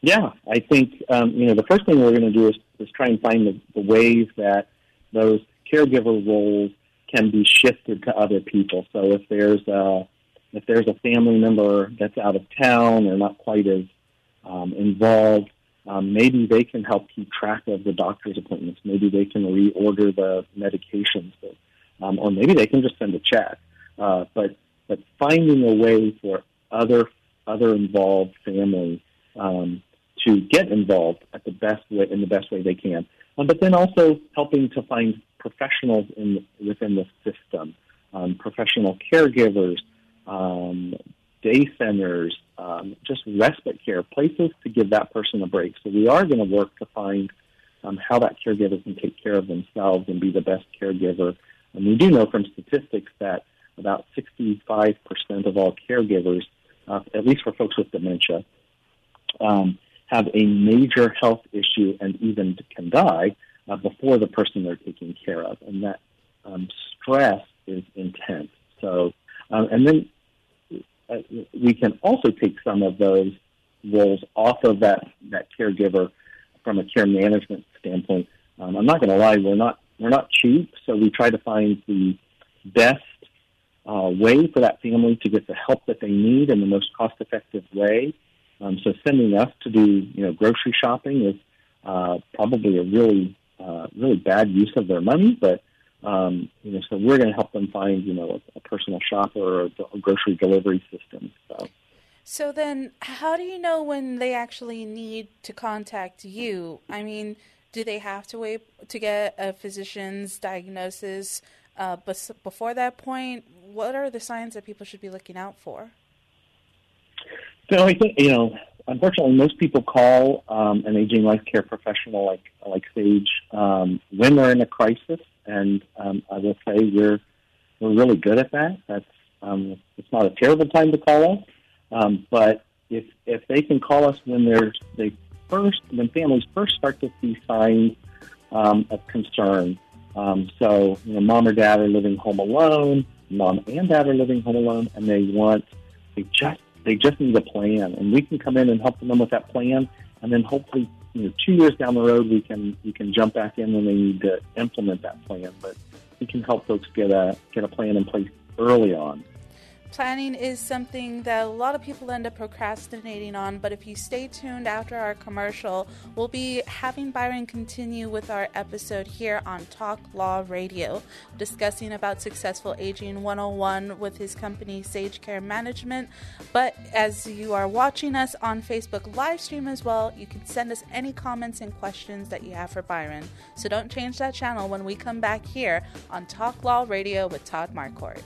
[0.00, 2.90] Yeah, I think um, you know the first thing we're going to do is, is
[2.90, 4.68] try and find the, the ways that
[5.12, 5.40] those
[5.72, 6.70] caregiver roles
[7.12, 8.86] can be shifted to other people.
[8.92, 10.06] So if there's a
[10.52, 13.84] if there's a family member that's out of town or not quite as
[14.44, 15.50] um, involved,
[15.86, 18.80] um, maybe they can help keep track of the doctor's appointments.
[18.84, 21.56] Maybe they can reorder the medications, but,
[22.00, 23.58] um, or maybe they can just send a check.
[23.98, 27.06] Uh, but but finding a way for other
[27.46, 29.02] other involved family
[29.36, 29.82] um,
[30.28, 33.06] to get involved at the best way in the best way they can.
[33.36, 37.74] Um, but then also helping to find professionals in within the system,
[38.12, 39.76] um, professional caregivers,
[40.26, 40.94] um,
[41.42, 45.74] day centers, um, just respite care, places to give that person a break.
[45.82, 47.30] So we are going to work to find
[47.84, 51.36] um, how that caregiver can take care of themselves and be the best caregiver.
[51.74, 53.44] And we do know from statistics that
[53.78, 54.96] about 65%
[55.46, 56.42] of all caregivers,
[56.88, 58.44] uh, at least for folks with dementia,
[59.40, 63.36] um, have a major health issue and even can die
[63.68, 65.58] uh, before the person they're taking care of.
[65.66, 66.00] And that
[66.44, 68.48] um, stress is intense.
[68.80, 69.12] So,
[69.50, 70.08] um, and then
[71.08, 71.16] uh,
[71.52, 73.32] we can also take some of those
[73.84, 76.10] roles off of that, that caregiver
[76.64, 78.28] from a care management standpoint.
[78.58, 81.38] Um, I'm not going to lie, we're not we're not cheap, so we try to
[81.38, 82.16] find the
[82.64, 83.02] best
[83.84, 86.90] uh, way for that family to get the help that they need in the most
[86.96, 88.14] cost-effective way.
[88.60, 91.36] Um, so sending us to do you know grocery shopping is
[91.84, 95.62] uh, probably a really uh, really bad use of their money, but
[96.02, 98.98] um, you know so we're going to help them find you know a, a personal
[99.08, 101.30] shopper or a, grocery delivery system.
[101.48, 101.68] So.
[102.30, 106.80] So then, how do you know when they actually need to contact you?
[106.90, 107.36] I mean,
[107.72, 111.40] do they have to wait to get a physician's diagnosis
[111.78, 111.96] uh,
[112.42, 113.44] before that point?
[113.72, 115.90] What are the signs that people should be looking out for?
[117.76, 118.56] So I think you know,
[118.86, 124.36] unfortunately, most people call um, an aging life care professional like like Sage um, when
[124.36, 127.20] they're in a crisis, and um, I will say we're
[127.78, 128.78] we're really good at that.
[128.86, 129.04] That's
[129.42, 131.44] um, it's not a terrible time to call us.
[131.92, 135.12] Um, but if if they can call us when they're they
[135.48, 137.96] first when families first start to see signs
[138.50, 139.78] um, of concern,
[140.16, 144.14] um, so you know mom or dad are living home alone, mom and dad are
[144.14, 145.66] living home alone, and they want
[146.14, 149.18] they just they just need a plan, and we can come in and help them
[149.18, 149.86] with that plan,
[150.22, 153.34] and then hopefully you know two years down the road we can we can jump
[153.34, 155.76] back in when they need to implement that plan, but
[156.18, 158.28] we can help folks get a get a plan in place
[158.58, 159.22] early on.
[159.90, 163.96] Planning is something that a lot of people end up procrastinating on, but if you
[163.96, 169.66] stay tuned after our commercial, we'll be having Byron continue with our episode here on
[169.66, 171.02] Talk Law Radio,
[171.36, 176.08] discussing about successful aging 101 with his company Sage Care Management.
[176.52, 180.70] But as you are watching us on Facebook live stream as well, you can send
[180.70, 183.28] us any comments and questions that you have for Byron.
[183.56, 187.44] So don't change that channel when we come back here on Talk Law Radio with
[187.44, 188.22] Todd Marquardt.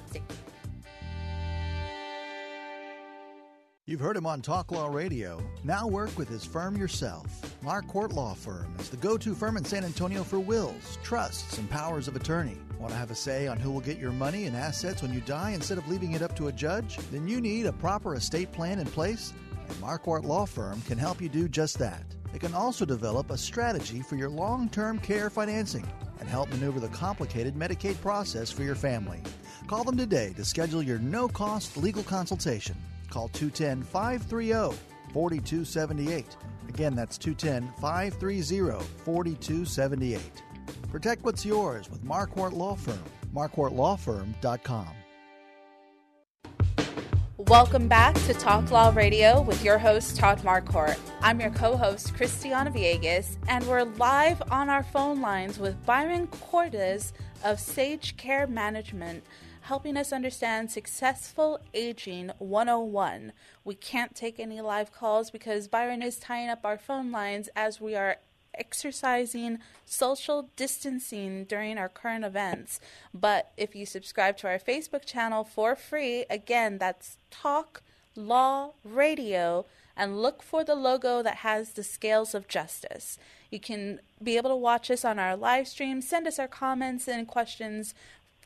[3.85, 5.43] You've heard him on Talk Law Radio.
[5.65, 7.27] Now work with his firm yourself.
[7.65, 11.69] Marquardt Law Firm is the go to firm in San Antonio for wills, trusts, and
[11.69, 12.59] powers of attorney.
[12.79, 15.21] Want to have a say on who will get your money and assets when you
[15.23, 16.97] die instead of leaving it up to a judge?
[17.11, 19.33] Then you need a proper estate plan in place,
[19.69, 22.05] and Marquardt Law Firm can help you do just that.
[22.33, 26.79] They can also develop a strategy for your long term care financing and help maneuver
[26.79, 29.21] the complicated Medicaid process for your family.
[29.67, 32.77] Call them today to schedule your no cost legal consultation.
[33.13, 34.75] Call 210 530
[35.13, 36.25] 4278.
[36.71, 40.21] Again, that's 210 530 4278.
[40.91, 43.05] Protect what's yours with Marquardt Law Firm.
[43.35, 44.89] MarquardtLawFirm.com.
[47.37, 50.99] Welcome back to Talk Law Radio with your host, Todd Marquardt.
[51.21, 56.29] I'm your co host, Christiana Villegas, and we're live on our phone lines with Byron
[56.29, 57.13] Cordes
[57.45, 59.23] of Sage Care Management
[59.63, 63.33] helping us understand Successful Aging 101.
[63.65, 67.81] We can't take any live calls because Byron is tying up our phone lines as
[67.81, 68.17] we are
[68.55, 72.81] exercising social distancing during our current events.
[73.15, 77.83] But if you subscribe to our Facebook channel for free, again, that's Talk
[78.17, 79.65] Law Radio,
[79.97, 83.19] and look for the logo that has the scales of justice.
[83.51, 87.07] You can be able to watch us on our live stream, send us our comments
[87.07, 87.95] and questions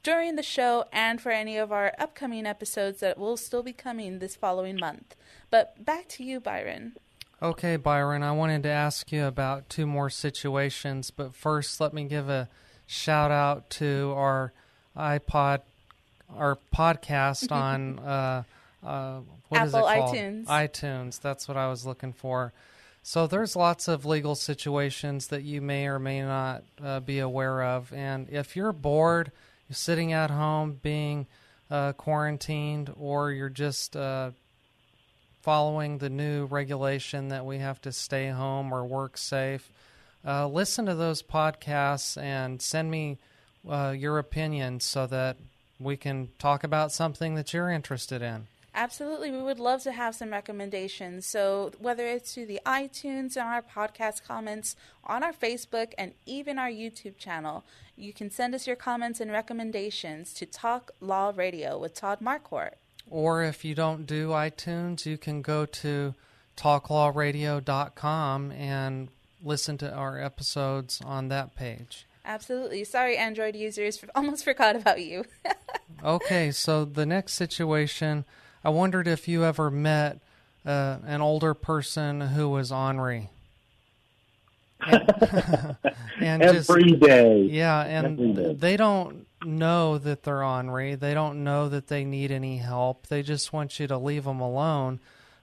[0.06, 4.20] during the show and for any of our upcoming episodes that will still be coming
[4.20, 5.16] this following month.
[5.50, 6.92] But back to you, Byron.
[7.42, 12.04] Okay, Byron, I wanted to ask you about two more situations, but first let me
[12.04, 12.48] give a
[12.86, 14.52] shout out to our
[14.96, 15.62] iPod,
[16.32, 18.44] our podcast on uh,
[18.86, 20.14] uh, what Apple is it called?
[20.14, 20.44] iTunes.
[20.46, 21.20] iTunes.
[21.20, 22.52] That's what I was looking for.
[23.02, 27.64] So there's lots of legal situations that you may or may not uh, be aware
[27.64, 29.32] of, and if you're bored
[29.68, 31.26] you're sitting at home being
[31.70, 34.30] uh, quarantined, or you're just uh,
[35.42, 39.70] following the new regulation that we have to stay home or work safe,
[40.26, 43.16] uh, listen to those podcasts and send me
[43.68, 45.36] uh, your opinion so that
[45.78, 48.46] we can talk about something that you're interested in.
[48.76, 49.30] Absolutely.
[49.30, 51.24] We would love to have some recommendations.
[51.24, 56.58] So, whether it's through the iTunes and our podcast comments on our Facebook and even
[56.58, 57.64] our YouTube channel,
[57.96, 62.74] you can send us your comments and recommendations to Talk Law Radio with Todd Marquardt.
[63.08, 66.14] Or if you don't do iTunes, you can go to
[66.58, 69.08] talklawradio.com and
[69.42, 72.06] listen to our episodes on that page.
[72.26, 72.84] Absolutely.
[72.84, 75.24] Sorry, Android users, almost forgot about you.
[76.04, 78.26] okay, so the next situation,
[78.66, 80.18] I wondered if you ever met
[80.66, 83.30] uh, an older person who was ornery.
[84.80, 85.08] And,
[86.20, 87.42] and every just, day.
[87.42, 90.96] Yeah, and they don't know that they're ornery.
[90.96, 93.06] They don't know that they need any help.
[93.06, 94.98] They just want you to leave them alone.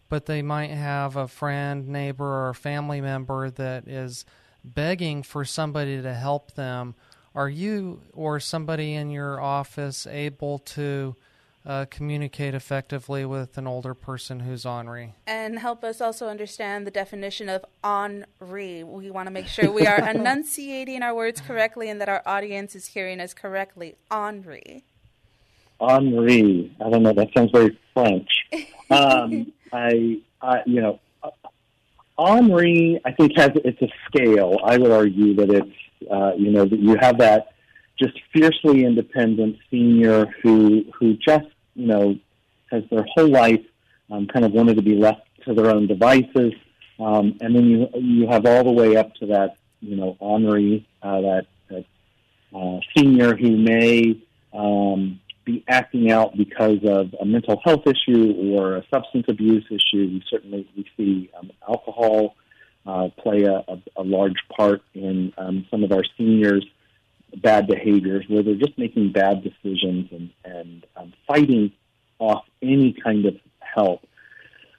[0.09, 4.25] But they might have a friend, neighbor, or family member that is
[4.65, 6.95] begging for somebody to help them.
[7.33, 11.15] Are you or somebody in your office able to
[11.65, 15.13] uh, communicate effectively with an older person who's ornery?
[15.25, 18.83] And help us also understand the definition of ornery.
[18.83, 22.75] We want to make sure we are enunciating our words correctly and that our audience
[22.75, 23.95] is hearing us correctly.
[24.11, 24.83] Ornery.
[25.79, 26.75] Ornery.
[26.83, 27.13] I don't know.
[27.13, 28.29] That sounds very French.
[28.89, 30.99] Um, I, I, you know,
[32.17, 34.59] Ornery, I think has it's a scale.
[34.63, 37.53] I would argue that it's uh, you know that you have that
[37.97, 42.15] just fiercely independent senior who who just you know
[42.71, 43.61] has their whole life
[44.11, 46.53] um, kind of wanted to be left to their own devices,
[46.99, 50.87] um, and then you you have all the way up to that you know Ornery
[51.01, 51.85] uh, that that
[52.55, 54.21] uh, senior who may
[54.53, 60.07] um, be acting out because of a mental health issue or a substance abuse issue.
[60.07, 62.35] We certainly we see um, alcohol
[62.85, 66.65] uh, play a, a, a, large part in um, some of our seniors'
[67.41, 71.71] bad behaviors, where they're just making bad decisions and, and um, fighting
[72.19, 74.01] off any kind of help.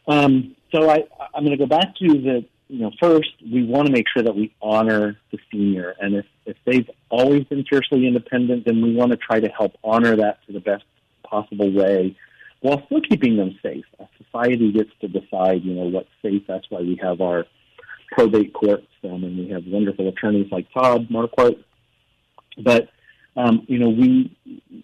[0.06, 3.86] Um, so I, I'm going to go back to the you know, first we want
[3.86, 8.06] to make sure that we honor the senior, and if if they've always been fiercely
[8.06, 10.84] independent, then we want to try to help honor that to the best
[11.22, 12.16] possible way,
[12.60, 13.84] while still keeping them safe.
[14.00, 16.42] A society gets to decide, you know, what's safe.
[16.48, 17.44] That's why we have our
[18.12, 21.62] probate courts, um, and we have wonderful attorneys like Todd Marquardt.
[22.58, 22.88] But
[23.36, 24.36] um, you know, we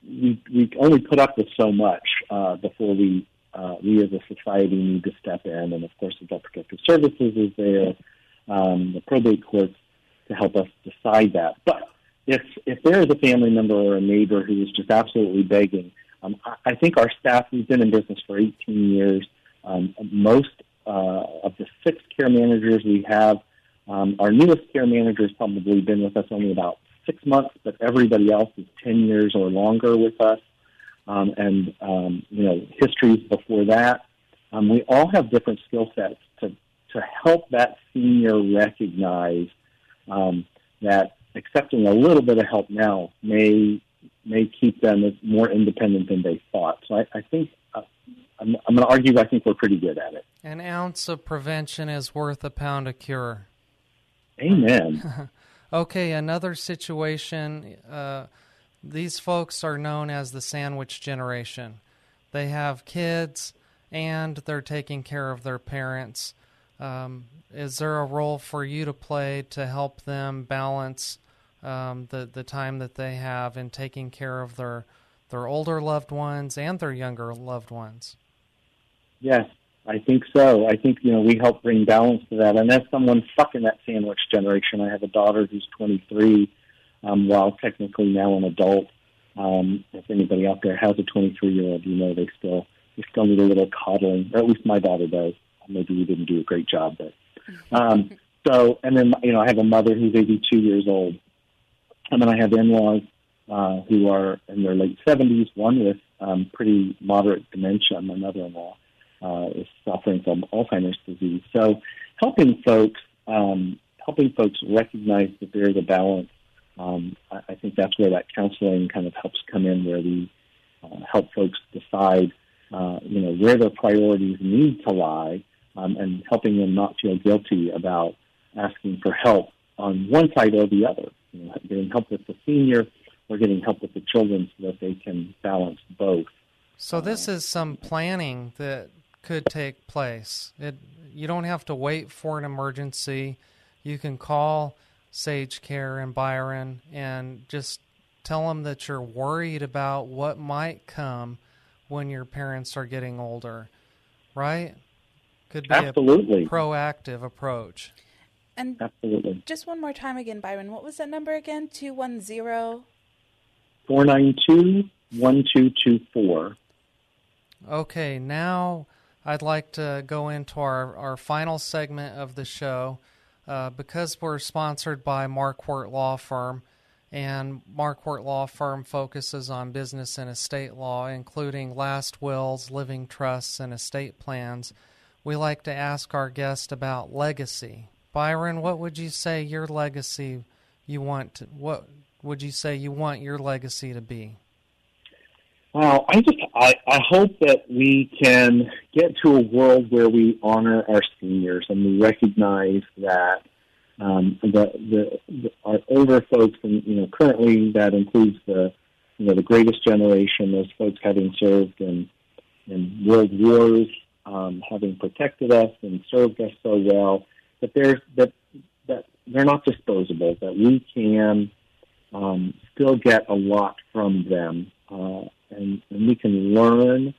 [0.05, 4.21] we we only put up with so much uh, before we uh, we as a
[4.33, 7.95] society need to step in, and of course, Adult Protective Services is there,
[8.49, 9.75] um, the probate courts
[10.29, 11.57] to help us decide that.
[11.65, 11.89] But
[12.27, 15.93] if if there is a family member or a neighbor who is just absolutely begging,
[16.23, 19.27] um, I, think our staff we've been in business for 18 years.
[19.63, 23.39] Um, most uh, of the six care managers we have,
[23.89, 27.77] um, our newest care manager has probably been with us only about six months, but
[27.81, 30.41] everybody else is 10 years or longer with us
[31.11, 34.03] um, and um, you know histories before that.
[34.53, 36.51] Um, we all have different skill sets to
[36.93, 39.49] to help that senior recognize
[40.11, 40.47] um,
[40.83, 43.83] that accepting a little bit of help now may
[44.25, 46.79] may keep them more independent than they thought.
[46.87, 47.83] So I, I think uh,
[48.39, 50.25] I'm, I'm going to argue I think we're pretty good at it.
[50.45, 53.49] An ounce of prevention is worth a pound of cure.
[54.41, 55.29] Amen.
[55.73, 57.77] okay, another situation.
[57.91, 58.27] Uh,
[58.83, 61.81] these folks are known as the sandwich generation.
[62.33, 63.53] They have kids
[63.93, 66.35] and they're taking care of their parents.
[66.79, 71.19] Um, is there a role for you to play to help them balance
[71.63, 74.87] um, the the time that they have in taking care of their
[75.29, 78.17] their older loved ones and their younger loved ones?
[79.21, 79.47] Yes,
[79.87, 80.67] I think so.
[80.69, 82.57] I think you know we help bring balance to that.
[82.57, 86.53] And as someone stuck in that sandwich generation, I have a daughter who's 23
[87.03, 88.87] um, while technically now an adult.
[89.37, 92.67] Um, if anybody out there has a 23 year old, you know they still
[92.97, 95.35] they still need a little coddling, or at least my daughter does.
[95.69, 97.15] Maybe we didn't do a great job, but
[97.73, 98.11] um,
[98.47, 101.15] so and then you know I have a mother who's 82 years old,
[102.11, 103.03] and then I have in-laws
[103.51, 105.49] uh, who are in their late 70s.
[105.55, 108.03] One with um, pretty moderate dementia.
[108.03, 108.77] My mother-in-law
[109.23, 111.43] uh, is suffering from Alzheimer's disease.
[111.55, 111.81] So
[112.17, 116.31] helping folks um, helping folks recognize that there is a balance
[116.81, 120.33] um, I, I, think that's where that counseling kind of helps come in, where we
[120.83, 122.33] uh, help folks decide,
[122.73, 125.45] uh, you know, where their priorities need to lie,
[125.77, 128.15] um, and helping them not feel guilty about
[128.57, 131.11] asking for help on one side or the other.
[131.33, 132.87] You know, getting help with the senior
[133.29, 136.27] or getting help with the children so that they can balance both.
[136.79, 138.89] So this is some planning that
[139.23, 140.53] could take place.
[140.59, 140.77] It,
[141.13, 143.37] you don't have to wait for an emergency.
[143.83, 144.77] You can call
[145.11, 147.81] Sage Care and Byron and just
[148.25, 151.39] tell them that you're worried about what might come
[151.89, 153.69] when your parents are getting older,
[154.35, 154.75] right?
[155.49, 156.45] Could be Absolutely.
[156.45, 157.93] a proactive approach.
[158.57, 159.43] And Absolutely.
[159.47, 160.71] Just one more time again, Byron.
[160.71, 161.69] What was that number again?
[161.69, 162.85] 210
[163.87, 166.57] 492 1224.
[167.69, 168.87] Okay, now
[169.25, 172.99] I'd like to go into our, our final segment of the show.
[173.49, 176.63] Uh, because we're sponsored by Marquardt Law Firm,
[177.11, 183.59] and Marquardt Law Firm focuses on business and estate law, including last wills, living trusts,
[183.59, 184.73] and estate plans,
[185.25, 187.89] we like to ask our guest about legacy.
[188.13, 190.45] Byron, what would you say your legacy
[190.87, 191.89] you want to, what
[192.23, 194.37] would you say you want your legacy to be?
[195.73, 200.39] Well, I just I, I hope that we can get to a world where we
[200.43, 203.43] honor our seniors and we recognize that
[204.01, 208.73] um, the, the, the our older folks and you know currently that includes the
[209.19, 212.09] you know the greatest generation, those folks having served in
[212.67, 213.87] in world wars,
[214.27, 217.27] um, having protected us and served us so well,
[217.61, 218.33] that there's that
[218.89, 220.37] that they're not disposable.
[220.41, 221.53] That we can
[222.13, 224.73] um, still get a lot from them.
[224.91, 227.15] Uh, and, and we can learn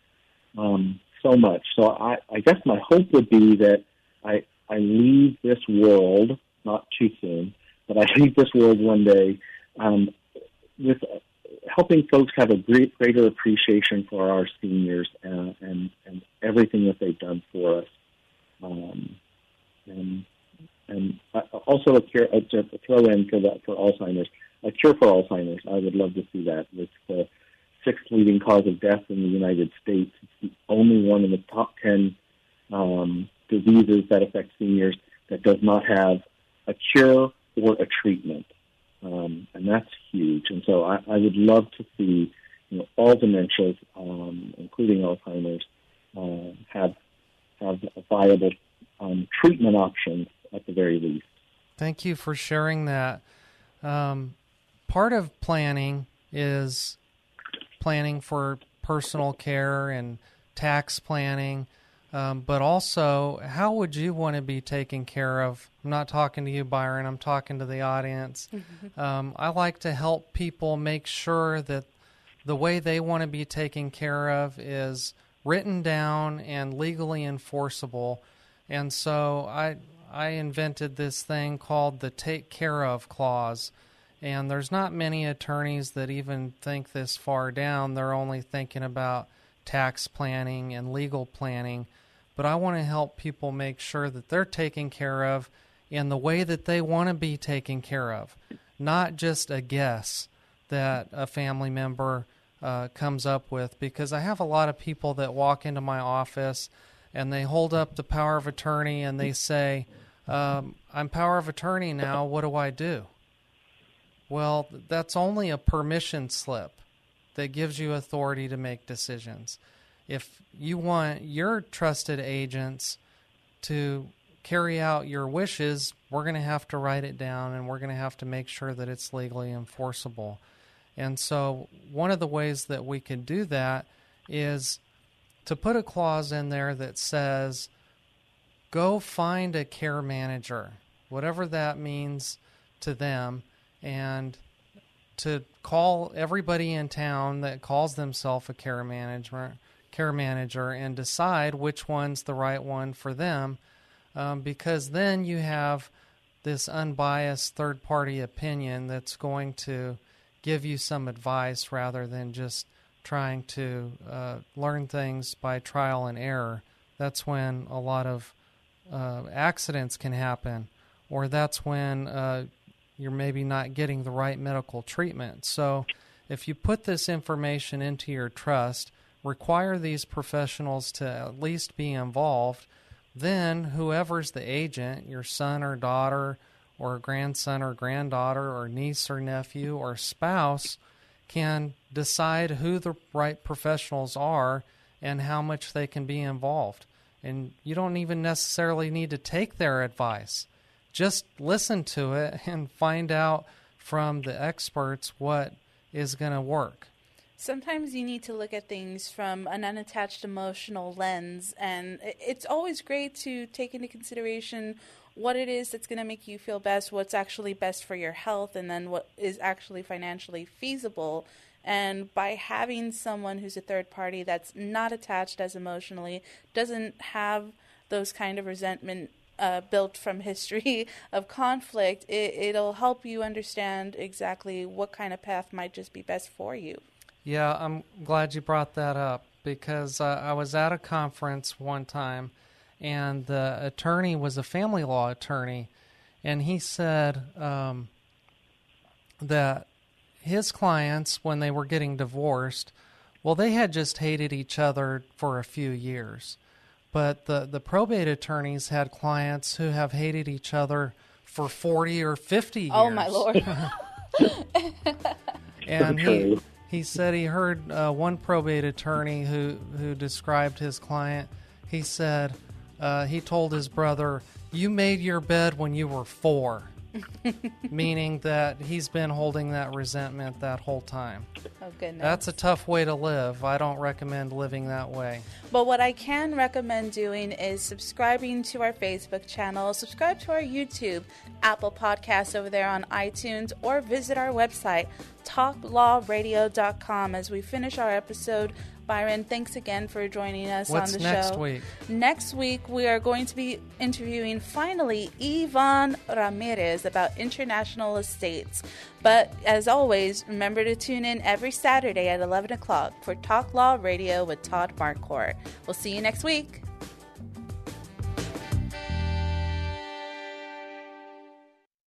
[0.57, 1.61] um, so much.
[1.75, 3.83] So I, I guess my hope would be that
[4.23, 7.53] I, I leave this world, not too soon,
[7.87, 9.39] but I leave this world one day
[9.79, 10.09] um,
[10.77, 10.97] with
[11.75, 16.99] helping folks have a great, greater appreciation for our seniors and, and, and everything that
[16.99, 17.87] they've done for us.
[18.63, 19.15] Um,
[19.87, 20.25] and
[20.87, 21.19] and
[21.65, 24.27] also a cure, a, a throw in for that for Alzheimer's,
[24.63, 25.61] a cure for Alzheimer's.
[25.67, 26.67] I would love to see that.
[26.73, 27.27] It's the
[27.83, 30.11] sixth leading cause of death in the United States.
[30.21, 32.15] It's the only one in the top 10
[32.71, 34.97] um, diseases that affect seniors
[35.29, 36.21] that does not have
[36.67, 38.45] a cure or a treatment.
[39.03, 40.45] Um, and that's huge.
[40.49, 42.33] And so I, I would love to see
[42.69, 45.65] you know, all dementias, um, including Alzheimer's,
[46.17, 46.95] uh, have
[47.59, 47.79] have
[48.09, 48.51] viable
[48.99, 51.25] um, treatment options at the very least.
[51.77, 53.21] Thank you for sharing that.
[53.83, 54.35] Um,
[54.87, 56.97] part of planning is
[57.81, 60.17] planning for personal care and
[60.55, 61.67] tax planning,
[62.13, 65.69] um, but also how would you want to be taken care of?
[65.83, 67.05] I'm not talking to you, Byron.
[67.05, 68.47] I'm talking to the audience.
[68.53, 68.99] Mm-hmm.
[68.99, 71.85] Um, I like to help people make sure that
[72.45, 75.13] the way they want to be taken care of is
[75.43, 78.23] written down and legally enforceable.
[78.69, 79.77] And so I
[80.11, 83.71] I invented this thing called the take care of clause.
[84.21, 87.95] And there's not many attorneys that even think this far down.
[87.95, 89.27] They're only thinking about
[89.65, 91.87] tax planning and legal planning.
[92.35, 95.49] But I want to help people make sure that they're taken care of
[95.89, 98.37] in the way that they want to be taken care of,
[98.79, 100.27] not just a guess
[100.69, 102.25] that a family member
[102.61, 103.77] uh, comes up with.
[103.79, 106.69] Because I have a lot of people that walk into my office
[107.13, 109.87] and they hold up the power of attorney and they say,
[110.27, 112.23] um, I'm power of attorney now.
[112.25, 113.07] What do I do?
[114.31, 116.71] Well, that's only a permission slip
[117.35, 119.59] that gives you authority to make decisions.
[120.07, 122.97] If you want your trusted agents
[123.63, 124.07] to
[124.43, 127.89] carry out your wishes, we're going to have to write it down and we're going
[127.89, 130.39] to have to make sure that it's legally enforceable.
[130.95, 133.85] And so, one of the ways that we can do that
[134.29, 134.79] is
[135.43, 137.67] to put a clause in there that says,
[138.71, 140.71] go find a care manager,
[141.09, 142.37] whatever that means
[142.79, 143.43] to them,
[143.81, 144.37] and
[145.17, 149.53] to call everybody in town that calls themselves a care manager,
[149.91, 153.57] care manager, and decide which one's the right one for them,
[154.15, 155.89] um, because then you have
[156.43, 159.97] this unbiased third party opinion that's going to
[160.41, 162.65] give you some advice rather than just
[163.03, 166.63] trying to uh, learn things by trial and error.
[166.97, 168.33] That's when a lot of
[168.91, 170.67] uh, accidents can happen,
[171.09, 172.45] or that's when uh,
[173.01, 175.45] you're maybe not getting the right medical treatment.
[175.45, 175.85] So,
[176.29, 178.91] if you put this information into your trust,
[179.23, 182.65] require these professionals to at least be involved,
[183.15, 186.37] then whoever's the agent, your son or daughter,
[186.79, 190.77] or grandson or granddaughter, or niece or nephew, or spouse,
[191.27, 194.63] can decide who the right professionals are
[195.01, 196.85] and how much they can be involved.
[197.23, 200.47] And you don't even necessarily need to take their advice
[200.91, 203.45] just listen to it and find out
[203.77, 205.53] from the experts what
[205.93, 206.87] is going to work.
[207.37, 212.81] Sometimes you need to look at things from an unattached emotional lens, and it's always
[212.81, 214.75] great to take into consideration
[215.15, 218.11] what it is that's going to make you feel best, what's actually best for your
[218.11, 221.25] health, and then what is actually financially feasible.
[221.63, 226.21] And by having someone who's a third party that's not attached as emotionally,
[226.53, 227.51] doesn't have
[227.89, 229.09] those kind of resentment
[229.41, 235.21] uh, built from history of conflict, it, it'll help you understand exactly what kind of
[235.21, 236.79] path might just be best for you.
[237.23, 241.85] Yeah, I'm glad you brought that up because uh, I was at a conference one
[241.85, 242.31] time,
[242.79, 245.69] and the attorney was a family law attorney,
[246.23, 247.89] and he said um,
[249.21, 249.67] that
[250.21, 252.71] his clients, when they were getting divorced,
[253.23, 256.37] well, they had just hated each other for a few years.
[256.91, 262.15] But the, the probate attorneys had clients who have hated each other for 40 or
[262.15, 262.71] 50 years.
[262.73, 263.43] Oh, my Lord.
[265.67, 266.39] and he,
[266.69, 271.29] he said he heard uh, one probate attorney who, who described his client.
[271.67, 272.33] He said
[272.79, 276.63] uh, he told his brother, You made your bed when you were four.
[277.71, 281.25] Meaning that he's been holding that resentment that whole time.
[281.61, 282.01] Oh, goodness.
[282.01, 283.43] That's a tough way to live.
[283.43, 285.21] I don't recommend living that way.
[285.51, 290.41] But what I can recommend doing is subscribing to our Facebook channel, subscribe to our
[290.41, 291.03] YouTube,
[291.43, 294.87] Apple Podcasts over there on iTunes, or visit our website,
[295.23, 297.15] talklawradio.com.
[297.15, 298.53] As we finish our episode,
[298.87, 301.37] Byron, thanks again for joining us What's on the next show.
[301.37, 301.61] week?
[301.87, 308.63] Next week, we are going to be interviewing finally Ivan Ramirez about international estates.
[309.01, 313.77] But as always, remember to tune in every Saturday at 11 o'clock for Talk Law
[313.81, 315.35] Radio with Todd Marquardt.
[315.65, 316.61] We'll see you next week.